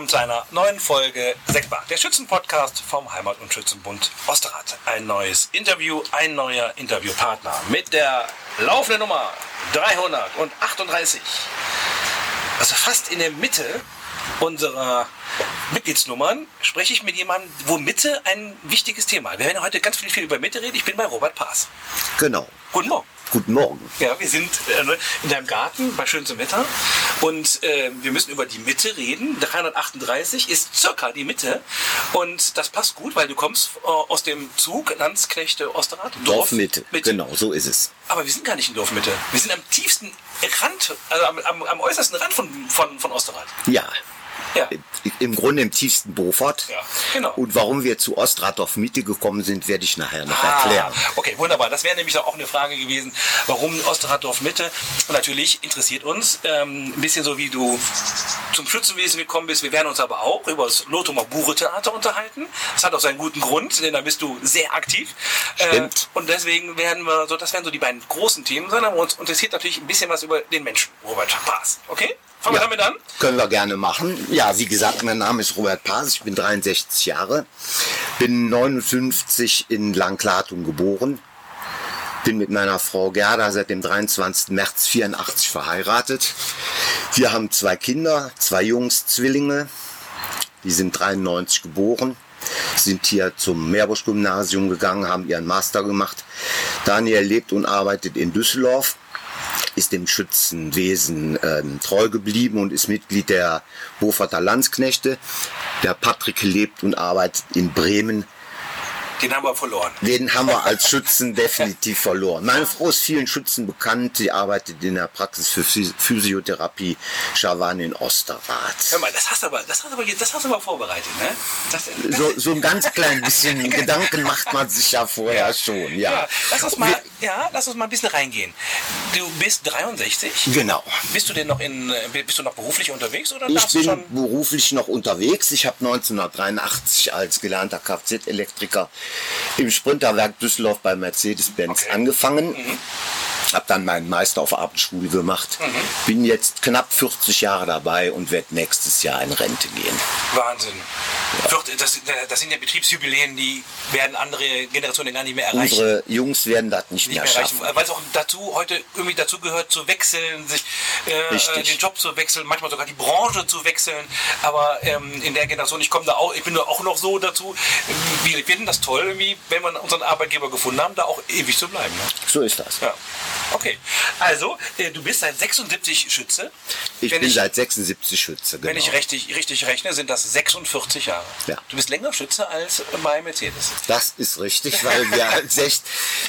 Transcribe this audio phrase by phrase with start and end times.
[0.00, 4.78] willkommen zu einer neuen Folge Sektbar, der Schützenpodcast vom Heimat- und Schützenbund Osterrad.
[4.86, 8.26] Ein neues Interview, ein neuer Interviewpartner mit der
[8.60, 9.30] laufenden Nummer
[9.74, 11.20] 338.
[12.58, 13.62] Also fast in der Mitte
[14.40, 15.06] unserer
[15.72, 19.32] Mitgliedsnummern spreche ich mit jemandem, wo Mitte ein wichtiges Thema.
[19.32, 20.76] Wir werden heute ganz viel, viel über Mitte reden.
[20.76, 21.68] Ich bin bei Robert Paas.
[22.18, 22.48] Genau.
[22.72, 23.06] Guten Morgen.
[23.32, 23.80] Guten Morgen.
[24.00, 26.64] Ja, wir sind äh, in deinem Garten bei schönstem Wetter
[27.20, 29.38] und äh, wir müssen über die Mitte reden.
[29.38, 31.60] 338 ist circa die Mitte
[32.12, 36.12] und das passt gut, weil du kommst äh, aus dem Zug Landsknechte Osterrad.
[36.24, 36.84] Dorfmitte.
[36.90, 37.92] Genau, so ist es.
[38.08, 39.12] Aber wir sind gar nicht in Dorfmitte.
[39.30, 40.10] Wir sind am tiefsten
[40.60, 43.46] Rand, also am, am, am äußersten Rand von, von, von Osterrad.
[43.66, 43.84] Ja.
[44.54, 44.68] Ja.
[45.18, 46.66] Im Grunde im tiefsten Bofort.
[46.68, 46.76] Ja,
[47.14, 47.32] genau.
[47.36, 50.92] Und warum wir zu Ostradorf Mitte gekommen sind, werde ich nachher noch Ah, erklären.
[51.16, 51.70] okay, wunderbar.
[51.70, 53.12] Das wäre nämlich auch eine Frage gewesen,
[53.46, 54.70] warum Osteraddorf Mitte.
[55.08, 57.78] Und natürlich interessiert uns ähm, ein bisschen so, wie du
[58.52, 59.62] zum Schützenwesen gekommen bist.
[59.62, 62.46] Wir werden uns aber auch über das Lothar Bure Theater unterhalten.
[62.74, 65.14] Das hat auch seinen guten Grund, denn da bist du sehr aktiv.
[65.56, 66.08] Stimmt.
[66.14, 68.84] Äh, und deswegen werden wir so, das werden so die beiden großen Themen sein.
[68.84, 71.78] Aber uns interessiert natürlich ein bisschen was über den Menschen, Robert Paas.
[71.88, 72.16] Okay?
[72.40, 72.64] Fangen wir Ja.
[72.68, 72.94] damit an?
[73.18, 74.26] Können wir gerne machen.
[74.30, 77.44] Ja, wie gesagt, mein Name ist Robert Paas, ich bin 63 Jahre,
[78.18, 81.18] bin 59 in Langklatum geboren,
[82.24, 84.48] bin mit meiner Frau Gerda seit dem 23.
[84.54, 86.32] März 84 verheiratet.
[87.14, 89.68] Wir haben zwei Kinder, zwei Jungs, Zwillinge,
[90.64, 92.16] die sind 93 geboren,
[92.76, 96.24] sind hier zum Meerbusch-Gymnasium gegangen, haben ihren Master gemacht.
[96.86, 98.96] Daniel lebt und arbeitet in Düsseldorf
[99.76, 103.62] ist dem Schützenwesen ähm, treu geblieben und ist Mitglied der
[104.00, 105.18] Boforter Landsknechte.
[105.82, 108.24] Der Patrick lebt und arbeitet in Bremen.
[109.22, 109.90] Den haben wir verloren.
[110.02, 112.44] Den haben wir als Schützen definitiv verloren.
[112.44, 114.16] Meine Frau ist vielen Schützen bekannt.
[114.16, 116.96] Sie arbeitet in der Praxis für Phys- Physiotherapie
[117.34, 118.74] Schawan in Osterrad.
[118.90, 121.10] Hör mal, das hast du aber, das hast du aber, das hast du aber vorbereitet,
[121.20, 121.28] ne?
[121.72, 125.76] Das, das, So, so ein ganz klein bisschen Gedanken macht man sich ja vorher schon.
[125.98, 128.52] Ja, Ja, lass uns mal, ja, lass uns mal ein bisschen reingehen.
[129.16, 130.32] Du bist 63.
[130.54, 130.82] Genau.
[131.12, 134.04] Bist du denn noch in, bist du noch beruflich unterwegs oder Ich bin schon?
[134.14, 135.50] beruflich noch unterwegs.
[135.52, 138.88] Ich habe 1983 als gelernter Kfz-Elektriker
[139.58, 141.92] im Sprinterwerk Düsseldorf bei Mercedes-Benz Okay.
[141.92, 142.54] angefangen.
[143.52, 145.58] Habe dann meinen Meister auf Abendschule gemacht.
[146.06, 150.00] Bin jetzt knapp 40 Jahre dabei und werde nächstes Jahr in Rente gehen.
[150.34, 150.72] Wahnsinn.
[151.78, 155.72] Das, das sind ja Betriebsjubiläen, die werden andere Generationen gar nicht mehr erreichen.
[155.72, 157.74] Unsere Jungs werden das nicht, nicht mehr mehr erreichen, schaffen.
[157.76, 160.62] weil es auch dazu heute irgendwie dazu gehört zu wechseln, sich
[161.06, 164.04] äh, äh, den Job zu wechseln, manchmal sogar die Branche zu wechseln.
[164.42, 167.18] Aber ähm, in der Generation, ich komme da auch, ich bin da auch noch so
[167.18, 167.54] dazu.
[168.24, 171.68] Wir finden das toll, irgendwie, wenn wir unseren Arbeitgeber gefunden haben, da auch ewig zu
[171.68, 171.94] bleiben.
[171.94, 172.02] Ne?
[172.26, 172.80] So ist das.
[172.80, 172.94] Ja.
[173.52, 173.78] Okay.
[174.18, 176.50] Also, äh, du bist seit 76 Schütze.
[177.00, 178.58] Ich wenn bin ich, seit 76 Schütze.
[178.58, 178.68] Genau.
[178.68, 181.24] wenn ich richtig, richtig rechne, sind das 46 Jahre.
[181.46, 181.56] Ja.
[181.68, 183.72] Du bist länger Schütze als bei Mercedes.
[183.86, 185.82] Das ist richtig, weil wir als echt,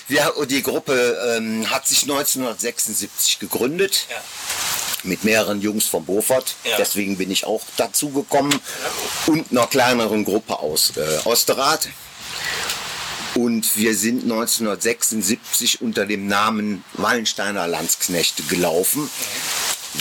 [0.07, 4.07] wir, die Gruppe ähm, hat sich 1976 gegründet.
[4.09, 4.21] Ja.
[5.03, 6.55] mit mehreren Jungs von Beaufort.
[6.63, 6.77] Ja.
[6.77, 8.59] Deswegen bin ich auch dazu gekommen.
[9.27, 11.88] Und einer kleineren Gruppe aus äh, Osterrad.
[13.36, 19.09] Und wir sind 1976 unter dem Namen Wallensteiner Landsknechte gelaufen.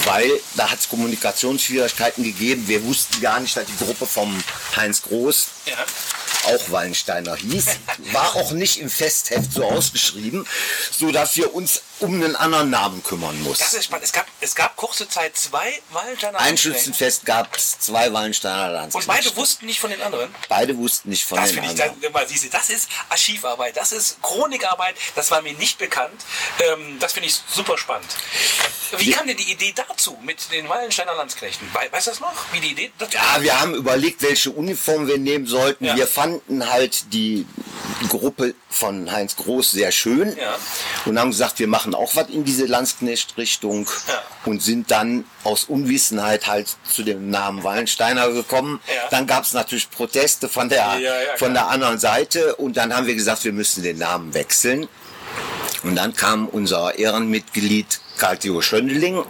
[0.04, 2.68] Weil da hat es Kommunikationsschwierigkeiten gegeben.
[2.68, 4.32] Wir wussten gar nicht, dass die Gruppe vom
[4.76, 6.54] Heinz Groß Ja.
[6.54, 7.66] auch Wallensteiner hieß.
[8.12, 10.46] War auch nicht im Festheft so ausgeschrieben,
[10.90, 13.76] so dass wir uns um einen anderen Namen kümmern Das mussten.
[13.76, 14.04] ist spannend.
[14.06, 16.56] Es gab, es gab kurze Zeit zwei Wallensteiner Ein.
[16.56, 20.34] Schützenfest gab es zwei Wallensteiner Und beide wussten nicht von den anderen.
[20.48, 22.00] Beide wussten nicht von Das den ich, anderen.
[22.00, 26.24] das, mal, siehst du, das ist Archivarbeit, das ist Chronikarbeit, das war mir nicht bekannt.
[26.72, 28.08] Ähm, das finde ich super spannend.
[28.96, 29.18] Wie Ja.
[29.18, 31.68] kam denn die Idee dazu mit den Wallensteiner Landsknechten?
[31.74, 32.32] Wei- Weißt du das noch?
[32.52, 35.84] Wie die Idee dazu Ja, wir haben überlegt, welche Uniform wir nehmen sollten.
[35.84, 35.96] Ja.
[35.96, 37.46] Wir fanden halt die
[38.08, 40.56] Gruppe von Heinz Groß sehr schön Ja.
[41.04, 44.22] und haben gesagt, wir machen auch was in diese Landsknecht-Richtung Ja.
[44.46, 48.80] und sind dann aus Unwissenheit halt zu dem Namen Wallensteiner gekommen.
[49.10, 50.98] Dann gab es natürlich Proteste von der,
[51.36, 54.88] von der anderen Seite und dann haben wir gesagt, wir müssen den Namen wechseln.
[55.82, 59.24] Und dann kam unser Ehrenmitglied Karl-Theo Schöndeling Mhm.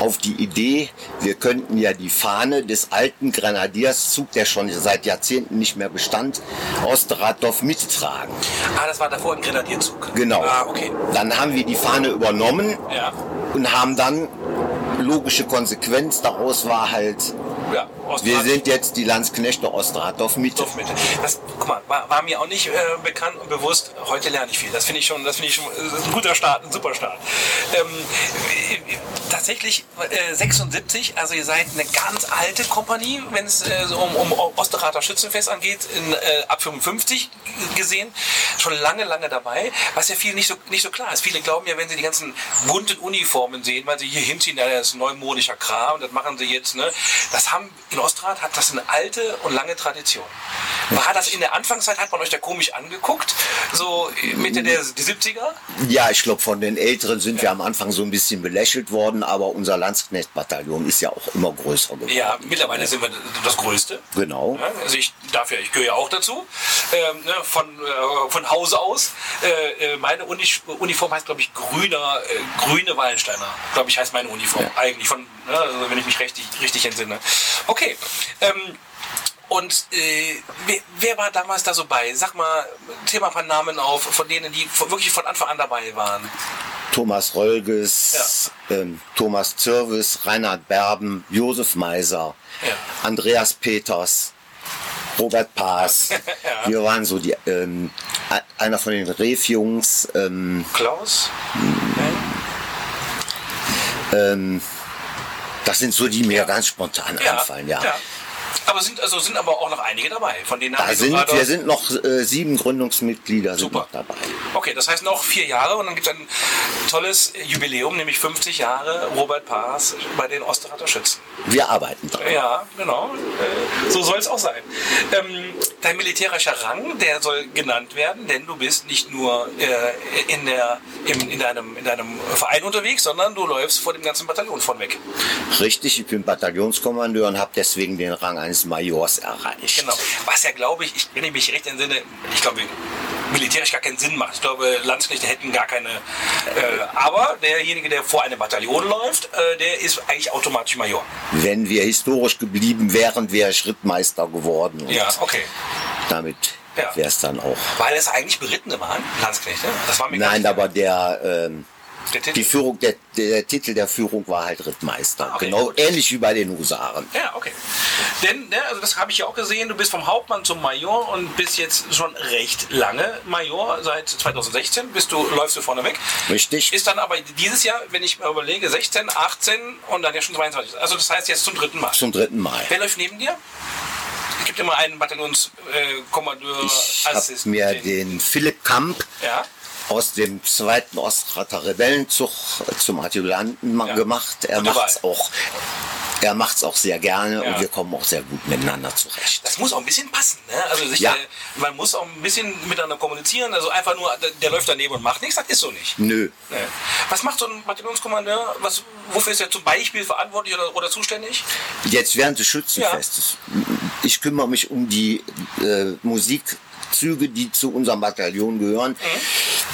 [0.00, 0.88] auf die Idee,
[1.20, 6.40] wir könnten ja die Fahne des alten Grenadierszug, der schon seit Jahrzehnten nicht mehr bestand,
[6.84, 8.34] aus Drahtdorf mittragen.
[8.76, 10.14] Ah, das war davor ein Grenadierzug.
[10.14, 10.42] Genau.
[10.42, 10.90] Ah, okay.
[11.14, 13.12] Dann haben wir die Fahne übernommen Ja.
[13.54, 14.26] und haben dann
[14.98, 17.34] logische Konsequenz daraus war halt
[17.74, 17.86] Ja.
[18.22, 20.66] Wir sind jetzt die Landsknechte Ostradorf Mitte.
[21.22, 22.72] Das, guck mal, war, war mir auch nicht äh,
[23.04, 23.92] bekannt und bewusst.
[24.06, 24.70] Heute lerne ich viel.
[24.70, 26.94] Das finde ich schon, das finde ich schon das ist ein guter Start, ein super
[26.94, 27.18] Start.
[27.74, 27.86] Ähm,
[28.72, 28.96] äh,
[29.30, 34.14] tatsächlich äh, 76, also ihr seid eine ganz alte Kompanie, wenn es äh, so um,
[34.16, 36.16] um Osterrater Schützenfest angeht, in, äh,
[36.48, 37.30] ab 55
[37.76, 38.12] gesehen,
[38.58, 41.20] schon lange, lange dabei, was ja viel nicht so, nicht so klar ist.
[41.20, 42.34] Viele glauben ja, wenn sie die ganzen
[42.66, 46.74] bunten Uniformen sehen, weil sie hier hinziehen, das ist neumodischer Kram, das machen sie jetzt,
[46.74, 46.90] ne?
[47.32, 50.24] Das haben, in Osterrad hat das eine alte und lange Tradition.
[50.90, 53.34] War das in der Anfangszeit, hat man euch da komisch angeguckt,
[53.72, 55.52] so Mitte der die 70er?
[55.88, 59.22] Ja, ich glaube, von den Älteren sind wir am Anfang so ein bisschen belächelt worden,
[59.22, 62.12] aber unser Landsknechtbataillon ist ja auch immer größer geworden.
[62.12, 63.10] Ja, mittlerweile sind wir
[63.44, 64.00] das Größte.
[64.14, 64.58] Genau.
[64.60, 66.46] Ja, also ich darf ja, ich gehöre ja auch dazu,
[66.92, 69.12] ähm, ne, von, äh, von Hause aus.
[69.42, 70.44] Äh, äh, meine Uni
[70.78, 73.46] Uniform heißt, glaube ich, grüner, äh, grüne Wallensteiner.
[73.74, 74.68] Glaube ich, heißt meine Uniform.
[74.76, 77.18] Eigentlich von, ne, also wenn ich mich richtig, richtig entsinne.
[77.66, 77.89] Okay.
[78.40, 78.76] Ähm,
[79.48, 82.14] und äh, wer, wer war damals da so bei?
[82.14, 82.64] Sag mal,
[83.06, 86.28] Thema ein paar Namen auf, von denen, die wirklich von Anfang an dabei waren.
[86.92, 92.74] Thomas Rolges, ähm, Thomas Zirvis, Reinhard Berben, Josef Meiser, Ja.
[93.02, 94.32] Andreas Peters,
[95.18, 96.10] Robert Paas.
[96.42, 96.68] Ja.
[96.68, 97.90] Wir waren so die, ähm,
[98.58, 100.08] einer von den Ref-Jungs.
[100.14, 101.28] Ähm, Klaus?
[104.12, 104.60] ähm,
[105.64, 107.80] das sind so, die mir ganz spontan einfallen, ja.
[108.66, 111.66] Aber sind, also sind aber auch noch einige dabei, von denen Da sind, wir sind
[111.66, 113.88] noch äh, sieben Gründungsmitglieder sind Super.
[113.92, 114.14] dabei.
[114.54, 116.28] Okay, das heißt noch vier Jahre und dann gibt es ein
[116.88, 121.20] tolles Jubiläum, nämlich 50 Jahre Robert Paas bei den Osterrater Schützen.
[121.46, 122.22] Wir arbeiten dran.
[122.32, 123.10] Ja, genau.
[123.14, 124.62] Äh, So soll es auch sein.
[125.12, 130.46] Ähm, dein militärischer Rang, der soll genannt werden, denn du bist nicht nur äh, in,
[130.46, 134.60] der, im, in, deinem, in deinem Verein unterwegs, sondern du läufst vor dem ganzen Bataillon
[134.60, 134.98] von weg.
[135.60, 139.80] Richtig, ich bin Bataillonskommandeur und habe deswegen den Rang eines Majors erreicht.
[139.80, 139.94] Genau.
[140.24, 142.02] Was ja, glaube ich, ich, wenn ich mich recht entsinne,
[142.34, 142.62] ich glaube,
[143.32, 144.34] militärisch gar keinen Sinn macht.
[144.34, 145.88] Ich glaube, Landsknechte hätten gar keine.
[145.88, 145.92] Äh,
[146.94, 151.04] aber derjenige, der vor einem Bataillon läuft, äh, der ist eigentlich automatisch Major.
[151.32, 154.88] Wenn wir historisch geblieben wären, wäre Schrittmeister geworden.
[154.88, 155.42] Ja, okay.
[156.08, 156.36] damit
[156.76, 156.90] Ja.
[156.94, 157.56] wäre es dann auch.
[157.78, 159.66] Weil es eigentlich Berittene waren, Landsknechte.
[159.86, 161.64] Das war mir Nein, aber der, ähm.
[162.34, 165.32] Die Führung, der, der Titel der Führung war halt Rittmeister.
[165.34, 165.78] Okay, genau gut.
[165.78, 167.06] ähnlich wie bei den Husaren.
[167.14, 167.52] Ja, okay.
[168.22, 171.08] Denn, ne, also das habe ich ja auch gesehen, du bist vom Hauptmann zum Major
[171.12, 173.82] und bist jetzt schon recht lange Major.
[173.82, 175.98] Seit 2016 bist du, läufst du vorne weg.
[176.28, 176.72] Richtig?
[176.72, 180.34] Ist dann aber dieses Jahr, wenn ich mir überlege, 16, 18 und dann ja schon
[180.34, 180.78] 22.
[180.80, 181.92] Also das heißt jetzt zum dritten Mal.
[181.92, 182.64] Zum dritten Mal.
[182.68, 183.36] Wer läuft neben dir?
[184.40, 186.64] Es gibt immer einen Bataillonskommandeur.
[186.64, 189.44] Ich habe mir den Philipp Kamp Ja,
[189.90, 192.30] aus dem zweiten Ostrater Rebellenzug
[192.78, 193.94] zum Adjutanten Ja.
[193.94, 194.44] gemacht.
[194.44, 195.30] Er macht's auch.
[196.22, 197.54] Er macht's auch sehr gerne Ja.
[197.54, 199.40] und wir kommen auch sehr gut miteinander zurecht.
[199.42, 200.38] das muss auch ein bisschen passen.
[200.48, 200.62] Ne?
[200.70, 201.14] Also sich, Ja.
[201.14, 201.16] äh,
[201.56, 203.52] man muss auch ein bisschen miteinander kommunizieren.
[203.54, 205.98] Also einfach nur, der, der läuft daneben und macht nichts, das ist so nicht.
[205.98, 206.28] Nö.
[206.50, 206.56] Nee.
[207.08, 208.54] Was macht so ein Bataillonskommandeur?
[208.60, 208.82] Was,
[209.12, 211.42] wofür ist er zum Beispiel verantwortlich oder, oder zuständig?
[211.86, 213.36] Jetzt während des Schützenfestes.
[214.02, 215.24] Ich kümmere mich um die
[215.62, 215.96] äh,
[216.90, 218.96] Musikzüge, die zu unserem Bataillon gehören.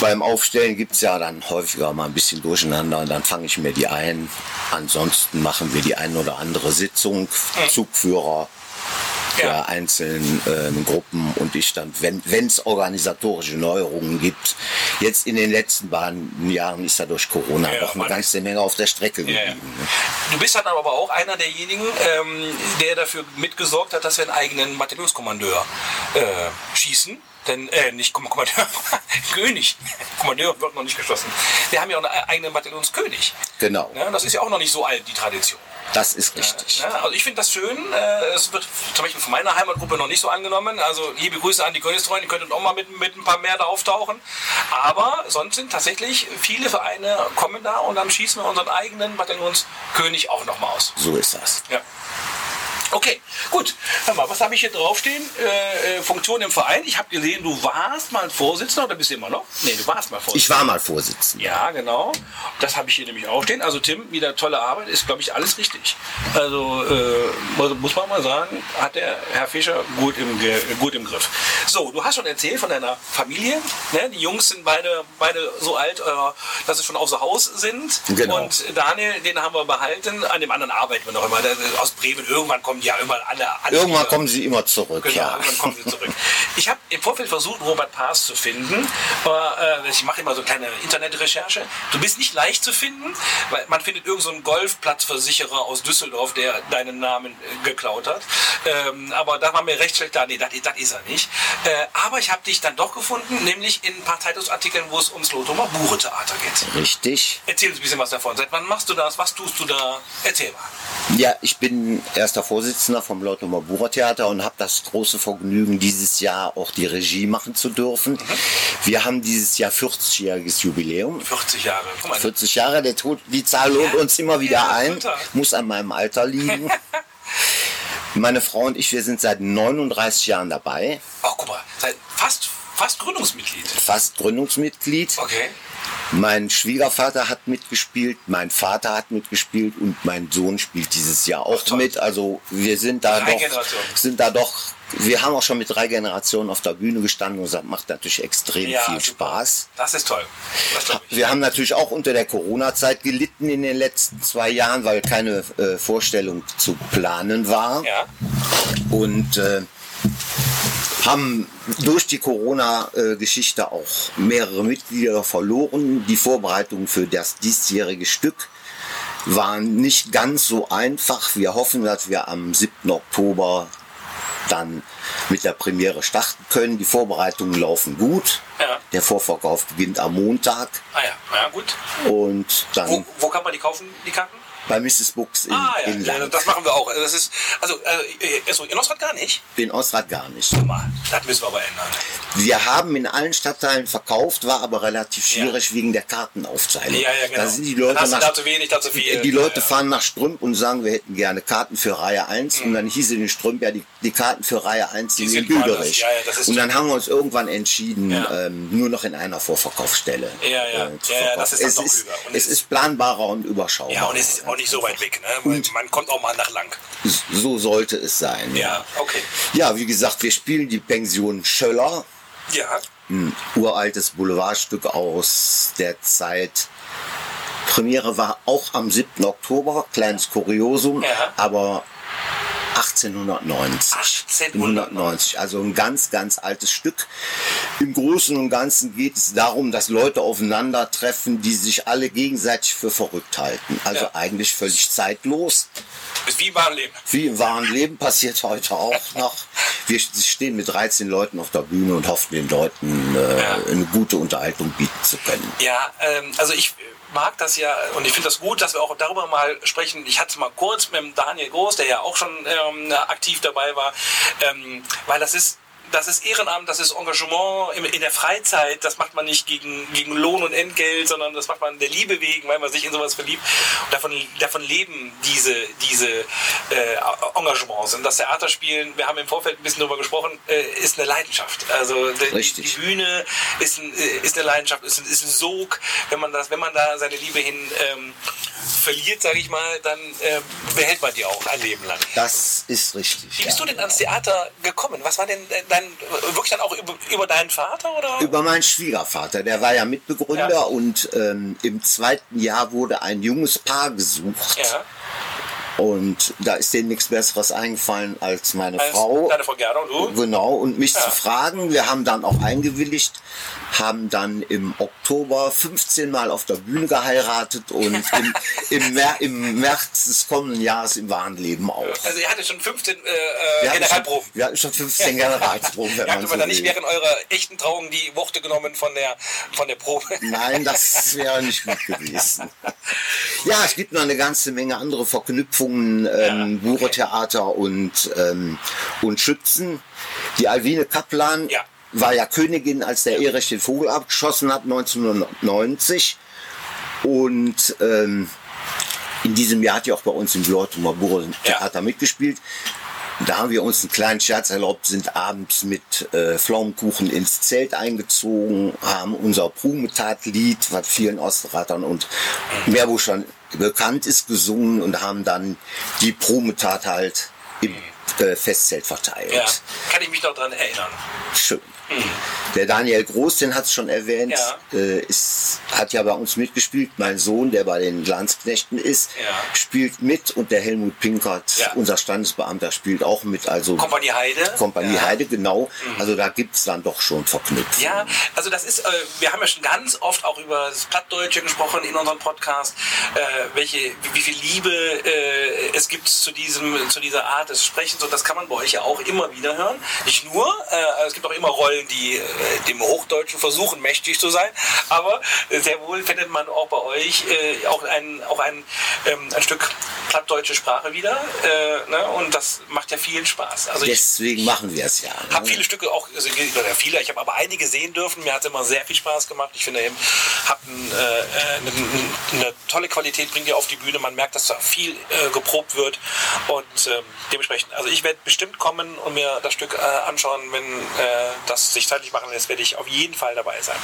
[0.00, 3.58] Beim Aufstellen gibt es ja dann häufiger mal ein bisschen Durcheinander und dann fange ich
[3.58, 4.28] mir die ein.
[4.70, 7.28] Ansonsten machen wir die ein oder andere Sitzung,
[7.68, 8.48] Zugführer
[9.38, 9.62] der Ja.
[9.66, 14.56] einzelnen ähm, Gruppen und ich dann, wenn es organisatorische Neuerungen gibt.
[15.00, 18.60] Jetzt in den letzten beiden Jahren ist ja durch Corona Ja, doch eine ganze Menge
[18.60, 19.44] auf der Strecke Ja, ja.
[19.46, 19.74] geblieben.
[19.78, 19.86] ne?
[20.32, 24.32] Du bist dann aber auch einer derjenigen, ähm, der dafür mitgesorgt hat, dass wir einen
[24.36, 25.64] eigenen Bataillonskommandeur
[26.14, 26.20] äh,
[26.76, 27.18] schießen.
[27.46, 28.66] Denn, äh, nicht Komm- Kommandeur,
[29.34, 29.76] König.
[30.20, 31.30] Kommandeur wird noch nicht geschlossen.
[31.70, 33.32] Wir haben ja auch einen eigenen Bataillonskönig.
[33.58, 35.60] Genau, Ja, das ist ja auch noch nicht so alt, die Tradition.
[35.92, 36.80] das ist richtig.
[36.80, 37.92] Ja, also ich finde das schön.
[37.92, 40.78] Äh, es wird zum Beispiel von meiner Heimatgruppe noch nicht so angenommen.
[40.80, 43.56] Also liebe Grüße an die Königstreuen, die könnten auch mal mit, mit ein paar mehr
[43.56, 44.20] da auftauchen.
[44.70, 50.30] Aber sonst sind tatsächlich viele Vereine kommen da und dann schießen wir unseren eigenen Bataillonskönig
[50.30, 50.92] auch noch mal aus.
[50.96, 51.62] So ist das.
[51.70, 51.80] Ja.
[52.92, 53.74] Okay, gut.
[54.04, 55.22] Hör mal, was habe ich hier draufstehen?
[55.38, 56.82] Äh, äh, Funktion im Verein.
[56.84, 59.44] Ich habe gesehen, du warst mal Vorsitzender oder bist du immer noch?
[59.62, 60.36] Nee, du warst mal Vorsitzender.
[60.36, 61.44] Ich war mal Vorsitzender.
[61.44, 62.12] Ja, genau.
[62.60, 63.60] Das habe ich hier nämlich auch stehen.
[63.62, 65.96] Also Tim, wieder tolle Arbeit, ist glaube ich alles richtig.
[66.34, 67.30] Also äh,
[67.80, 70.38] muss- man mal sagen, hat der Herr Fischer gut im,
[70.78, 71.28] gut im Griff.
[71.66, 73.56] So, du hast schon erzählt von deiner Familie.
[73.92, 74.10] Ne?
[74.10, 76.02] Die Jungs sind beide, beide so alt, äh,
[76.66, 78.00] dass sie schon außer Haus sind.
[78.08, 78.42] Genau.
[78.42, 80.22] Und Daniel, den haben wir behalten.
[80.26, 81.40] An dem anderen arbeiten wir noch immer.
[81.40, 83.46] Der, aus Bremen, irgendwann kommt kommen ja immer alle.
[83.64, 84.08] alle Irgendwann wieder.
[84.10, 85.32] kommen sie immer zurück, Genau, ja.
[85.36, 86.10] irgendwann kommen sie zurück.
[86.56, 88.86] Ich habe im Vorfeld versucht, Robert Paas zu finden.
[89.24, 91.62] Aber, äh, ich mache immer so kleine Internetrecherche.
[91.92, 93.14] Du bist nicht leicht zu finden,
[93.50, 98.22] weil man findet irgendeinen so Golfplatzversicherer aus Düsseldorf, der deinen Namen äh, geklaut hat.
[98.66, 100.26] Ähm, aber da war mir recht schlecht da.
[100.26, 101.28] Nee, das, das ist er nicht.
[101.64, 101.70] Äh,
[102.06, 105.32] aber ich habe dich dann doch gefunden, nämlich in ein paar Zeitungsartikeln, wo es ums
[105.32, 106.74] Lothar Bure Theater geht.
[106.80, 107.40] Richtig.
[107.46, 108.36] Erzähl uns ein bisschen was davon.
[108.36, 109.18] Seit wann machst du das?
[109.18, 110.00] Was tust du da?
[110.24, 111.16] Erzähl mal.
[111.18, 116.20] Ja, ich bin erster Vorsitzender vom Leutomer Bucher Theater und habe das große Vergnügen, dieses
[116.20, 118.18] Jahr auch die Regie machen zu dürfen.
[118.84, 121.20] Wir haben dieses Jahr 40-jähriges Jubiläum.
[121.20, 121.86] 40 Jahre.
[122.02, 124.94] Guck mal, 40 Jahre, der Tod, die Zahl lohnt Ja, uns immer wieder ja, ein.
[124.94, 125.16] total.
[125.34, 126.70] Muss an meinem Alter liegen.
[128.14, 131.00] Meine Frau und ich, wir sind seit 39 Jahren dabei.
[131.22, 133.66] oh, guck mal, seit fast, fast Gründungsmitglied.
[133.68, 135.12] Fast Gründungsmitglied.
[135.18, 135.50] Okay.
[136.12, 141.62] Mein Schwiegervater hat mitgespielt, mein Vater hat mitgespielt und mein Sohn spielt dieses Jahr auch
[141.62, 141.78] toll.
[141.78, 141.98] mit.
[141.98, 143.82] Also wir sind da Drei doch, Generationen.
[143.94, 144.54] sind da doch,
[144.98, 148.22] wir haben auch schon mit drei Generationen auf der Bühne gestanden und das macht natürlich
[148.22, 149.26] extrem Ja, viel super.
[149.26, 149.68] Spaß.
[149.76, 150.24] Das ist toll.
[150.74, 151.00] Das.
[151.10, 155.42] Wir haben natürlich auch unter der Corona-Zeit gelitten in den letzten zwei Jahren, weil keine
[155.58, 157.84] äh, Vorstellung zu planen war.
[157.84, 158.06] Ja.
[158.90, 159.62] Und äh,
[161.06, 161.48] haben
[161.78, 163.86] durch die Corona-Geschichte auch
[164.16, 166.04] mehrere Mitglieder verloren.
[166.08, 168.48] Die Vorbereitungen für das diesjährige Stück
[169.26, 171.34] waren nicht ganz so einfach.
[171.36, 172.90] Wir hoffen, dass wir am 7.
[172.90, 173.68] Oktober
[174.48, 174.82] dann
[175.28, 176.78] mit der Premiere starten können.
[176.78, 178.40] Die Vorbereitungen laufen gut.
[178.60, 178.78] Ja.
[178.92, 181.74] Der Vorverkauf beginnt am Montag Ah ja, ja gut.
[182.08, 184.36] und dann Wo, wo kann man die kaufen, die Karten?
[184.68, 185.12] Bei Mrs.
[185.14, 186.30] Books in, Ah ja, in, ja, Lang.
[186.30, 186.92] das machen wir auch.
[186.94, 189.42] Das ist, also, äh, also in Osrad gar nicht.
[189.56, 190.52] in Ostrad gar nicht.
[191.10, 191.86] Das müssen wir aber ändern.
[192.36, 197.00] Wir haben in allen Stadtteilen verkauft, war aber relativ schwierig wegen der Kartenaufteilung.
[197.00, 197.42] Ja, ja, genau.
[197.42, 199.20] Da sind die Leute nach, da zu wenig, da zu viel.
[199.22, 199.66] die Leute Ja, ja.
[199.66, 203.06] fahren nach Strümp und sagen, wir hätten gerne Karten für Reihe 1 und dann hieß
[203.06, 205.62] es in Strümp, ja, die, die Karten für Reihe 1 Die sind in.
[205.62, 206.00] Büderich.
[206.00, 208.46] Ja, ja, und dann haben wir uns irgendwann entschieden, Ja.
[208.46, 210.56] ähm, nur noch in einer Vorverkaufsstelle Ja, ja.
[210.58, 213.94] äh, Ja, ja, das ist es, doch ist, es- ist planbarer und überschaubarer.
[213.94, 215.20] Ja, und es ist auch nicht so weit weg.
[215.44, 215.62] Ne?
[215.72, 216.66] Man, kommt auch mal nach lang.
[217.32, 218.54] So sollte es sein.
[218.56, 219.20] Ja, okay.
[219.52, 222.04] Ja, wie gesagt, wir spielen die Pension Schöller.
[222.52, 222.64] Ja,
[223.10, 226.68] ein uraltes Boulevardstück aus der Zeit.
[227.68, 229.24] Premiere war auch am 7.
[229.24, 231.08] Oktober, kleines Kuriosum, Ja.
[231.36, 231.84] aber
[233.04, 233.94] 1890.
[233.94, 235.38] 1890.
[235.38, 237.06] Also ein ganz, ganz altes Stück.
[237.80, 242.90] Im Großen und Ganzen geht es darum, dass Leute aufeinandertreffen, die sich alle gegenseitig für
[242.90, 243.80] verrückt halten.
[243.84, 244.10] Also Ja.
[244.14, 245.68] eigentlich völlig zeitlos.
[246.26, 246.92] ist wie im wahren Leben.
[247.10, 249.36] Wie im wahren Leben passiert heute auch noch.
[249.86, 253.58] Wir stehen mit 13 Leuten auf der Bühne und hoffen den Leuten äh, Ja.
[253.70, 255.52] eine gute Unterhaltung bieten zu können.
[255.60, 256.74] Ja, ähm, also ich
[257.16, 260.04] mag das ja und ich finde das gut, dass wir auch darüber mal sprechen.
[260.06, 263.92] Ich hatte mal kurz mit Daniel Groß, der ja auch schon ähm, aktiv dabei war,
[264.42, 265.58] ähm, weil das ist
[265.92, 268.84] das ist Ehrenamt, das ist Engagement in, der Freizeit.
[268.84, 272.20] Das macht man nicht gegen, gegen Lohn und Entgelt, sondern das macht man der Liebe
[272.20, 273.42] wegen, weil man sich in sowas verliebt.
[273.84, 275.54] Und davon, davon leben diese,
[275.88, 276.24] diese äh,
[277.34, 277.94] Engagements.
[277.94, 281.70] Und das Theaterspielen, wir haben im Vorfeld ein bisschen darüber gesprochen, äh, ist eine Leidenschaft.
[281.70, 282.76] Also die, die.
[282.76, 283.24] Bühne
[283.60, 285.80] ist, ein, äh, ist eine Leidenschaft, ist ein, ist ein Sog.
[286.10, 287.56] Wenn man, das, wenn man da seine Liebe hin
[287.90, 288.14] ähm,
[288.82, 290.40] verliert, sage ich mal, dann äh,
[290.74, 291.98] behält man die auch ein Leben lang.
[292.14, 293.38] Das ist richtig.
[293.38, 293.64] Wie bist ja.
[293.64, 295.00] du denn ans Theater gekommen?
[295.02, 297.96] Was war denn äh, dein, wirklich dann auch über, über deinen Vater?
[297.96, 298.20] Oder?
[298.20, 300.60] Über meinen Schwiegervater, der war ja Mitbegründer Ja.
[300.62, 304.58] und ähm, im zweiten Jahr wurde ein junges Paar gesucht.
[304.58, 304.84] ja,
[305.84, 309.28] Und da ist denen nichts Besseres eingefallen als meine als Frau.
[309.28, 310.20] Deine Frau Gerda und du?
[310.22, 311.00] Genau, und mich Ja.
[311.00, 311.70] zu fragen.
[311.72, 313.12] Wir haben dann auch eingewilligt,
[313.72, 318.34] haben dann im Oktober 15 Mal auf der Bühne geheiratet und im,
[318.70, 321.84] im, Mer im März des kommenden Jahres im wahren Leben auch.
[322.04, 324.22] Also ihr hattet schon 15 äh, Wir äh, hatten Generalproben.
[324.24, 327.58] schon, wir hatten schon 15 Generalproben, Ihr habt aber so dann nicht während eurer echten
[327.58, 329.16] Trauung die Worte genommen von der,
[329.52, 330.04] von der Probe.
[330.20, 332.50] Nein, das wäre nicht gut gewesen.
[333.44, 338.58] Ja, es gibt noch eine ganze Menge andere Verknüpfungen, ähm, Buretheater und, ähm,
[339.02, 339.82] und Schützen.
[340.38, 341.64] Die Alwine Kaplan Ja.
[342.00, 346.16] War ja Königin, als der Erich den Vogel abgeschossen hat, 1990.
[347.02, 348.28] Und ähm,
[349.24, 352.38] in diesem Jahr hat die auch bei uns im Leutumer Bure Theater mitgespielt.
[353.26, 357.72] Da haben wir uns einen kleinen Scherz erlaubt, sind abends mit äh, Pflaumenkuchen ins Zelt
[357.72, 362.08] eingezogen, haben unser Prumetat-Lied, was vielen Ostratern und
[362.66, 363.24] Meerbuschern
[363.54, 365.56] bekannt ist, gesungen und haben dann
[366.02, 367.30] die Prumetat halt
[367.62, 367.74] im
[368.18, 369.32] äh, Festzelt verteilt.
[369.32, 369.46] Ja,
[369.90, 370.90] kann ich mich noch dran erinnern.
[371.34, 371.60] Schön.
[372.54, 374.78] Der Daniel Groß, den hat es schon erwähnt, Ja.
[374.78, 376.90] äh, ist, hat ja bei uns mitgespielt.
[376.96, 379.28] Mein Sohn, der bei den Landsknechten ist, Ja.
[379.54, 381.72] spielt mit und der Helmut Pinkert, Ja.
[381.74, 383.48] unser Standesbeamter, spielt auch mit.
[383.48, 384.54] Also Kompanie Heide.
[384.56, 384.88] Kompanie.
[384.92, 385.00] Mhm.
[385.02, 385.70] Heide, genau.
[385.98, 387.82] Also da gibt es dann doch schon Verknüpfungen.
[387.84, 388.88] Ja, also das ist, äh,
[389.20, 392.74] wir haben ja schon ganz oft auch über das Plattdeutsche gesprochen in unserem Podcast,
[393.14, 393.18] äh,
[393.54, 398.02] welche, wie, wie viel Liebe äh, es gibt zu diesem, zu dieser Art des Sprechens
[398.02, 399.76] und das kann man bei euch ja auch immer wieder hören.
[400.06, 402.22] Nicht nur, äh, es gibt auch immer Rollen, die äh,
[402.68, 404.50] dem Hochdeutschen versuchen, mächtig zu sein,
[404.88, 408.64] aber sehr wohl findet man auch bei euch äh, auch ein, auch ein,
[409.06, 409.70] ähm, ein Stück
[410.08, 412.06] plattdeutsche Sprache wieder äh, ne?
[412.16, 413.68] und das macht ja vielen Spaß.
[413.68, 415.08] Also ich, Deswegen machen wir es ja.
[415.08, 415.34] ne?
[415.34, 416.28] habe viele Stücke auch, also,
[416.76, 418.22] viele, ich habe aber einige sehen dürfen.
[418.24, 419.50] Mir hat es immer sehr viel Spaß gemacht.
[419.54, 419.90] Ich finde, ihr
[420.48, 420.92] habt ein,
[421.56, 421.72] eine,
[422.32, 423.98] eine tolle Qualität, bringt ihr auf die Bühne.
[423.98, 425.98] Man merkt, dass da viel äh, geprobt wird.
[426.48, 430.64] Und ähm, dementsprechend, also ich werde bestimmt kommen und mir das Stück äh, anschauen, wenn
[430.64, 430.84] äh,
[431.46, 433.76] das sich zeitlich machen lässt, werde ich auf jeden Fall dabei sein.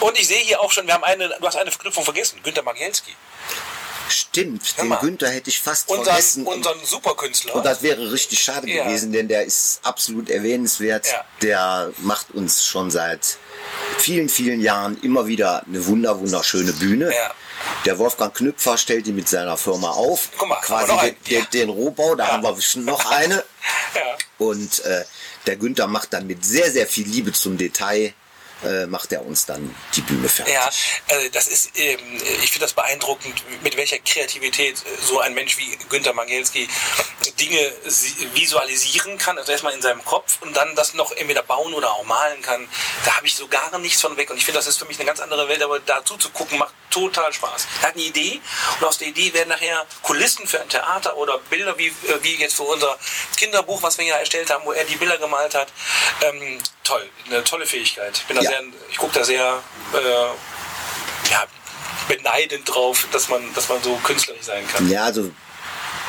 [0.00, 2.62] Und ich sehe hier auch schon, wir haben eine, du hast eine Verknüpfung vergessen, Günter
[2.62, 3.14] Magielski.
[4.10, 4.90] Stimmt, den.
[5.00, 6.46] Günther hätte ich fast Unseren, vergessen.
[6.46, 7.54] Unseren Superkünstler.
[7.54, 8.84] Und das wäre richtig schade Ja.
[8.84, 11.06] gewesen, denn der ist absolut erwähnenswert.
[11.06, 11.24] Ja.
[11.42, 13.38] Der macht uns schon seit
[13.98, 17.14] vielen, vielen Jahren immer wieder eine wunder, wunderschöne Bühne.
[17.14, 17.30] Ja.
[17.84, 20.30] Der Wolfgang Knüpfer stellt die mit seiner Firma auf.
[20.36, 23.44] Guck mal, quasi den, den, Rohbau, da haben wir noch eine.
[24.38, 25.04] Und äh,
[25.46, 28.12] der Günther macht dann mit sehr, sehr viel Liebe zum Detail,
[28.64, 30.54] äh, macht er uns dann die Bühne fertig.
[30.54, 30.70] Ja,
[31.08, 31.98] äh, das ist, ähm,
[32.42, 36.68] ich finde das beeindruckend, mit welcher Kreativität äh, so ein Mensch wie Günter Mangelski
[37.38, 41.72] Dinge si- visualisieren kann, also erstmal in seinem Kopf und dann das noch entweder bauen
[41.74, 42.68] oder auch malen kann.
[43.04, 44.98] Da habe ich so gar nichts von weg und ich finde, das ist für mich
[44.98, 47.66] eine ganz andere Welt, aber dazu zu gucken macht total Spaß.
[47.82, 48.40] Er hat eine Idee
[48.78, 52.56] und aus der Idee werden nachher Kulissen für ein Theater oder Bilder wie, wie jetzt
[52.56, 52.98] für unser
[53.36, 55.68] Kinderbuch, was wir ja erstellt haben, wo er die Bilder gemalt hat.
[56.22, 58.22] Ähm, toll, eine tolle Fähigkeit.
[58.26, 58.49] Bin da Ja.
[58.50, 59.62] Sehr, ich gucke da sehr
[59.94, 61.44] äh, ja,
[62.08, 64.88] beneidend drauf, dass man, dass man so künstlerisch sein kann.
[64.88, 65.30] Ja, also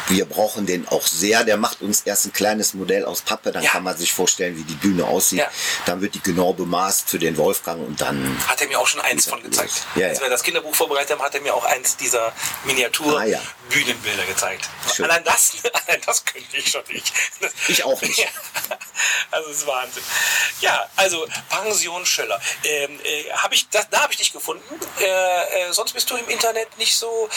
[0.08, 1.44] wir brauchen den auch sehr.
[1.44, 3.72] Der macht uns erst ein kleines Modell aus Pappe, dann Ja.
[3.72, 5.40] kann man sich vorstellen, wie die Bühne aussieht.
[5.40, 5.50] Ja.
[5.86, 8.38] Dann wird die genau bemaßt für den Wolfgang und dann.
[8.48, 9.74] Hat er mir auch schon eins von gezeigt.
[9.96, 12.34] Ja, Als wir das Kinderbuch vorbereitet haben, hat er mir auch eins dieser Ah.
[12.66, 14.70] Miniatur-Bühnenbilder gezeigt.
[14.96, 15.06] Schön.
[15.06, 15.54] Allein das,
[15.88, 17.12] allein das könnte ich schon nicht.
[17.40, 18.28] Das- Ich auch nicht.
[19.32, 20.04] Also es ist Wahnsinn.
[20.60, 22.40] Ja, also Pension Schöller.
[22.64, 24.64] Ähm, äh, hab ich, das, da habe ich dich gefunden.
[25.00, 25.06] Äh,
[25.70, 27.30] äh, sonst bist du im Internet nicht so,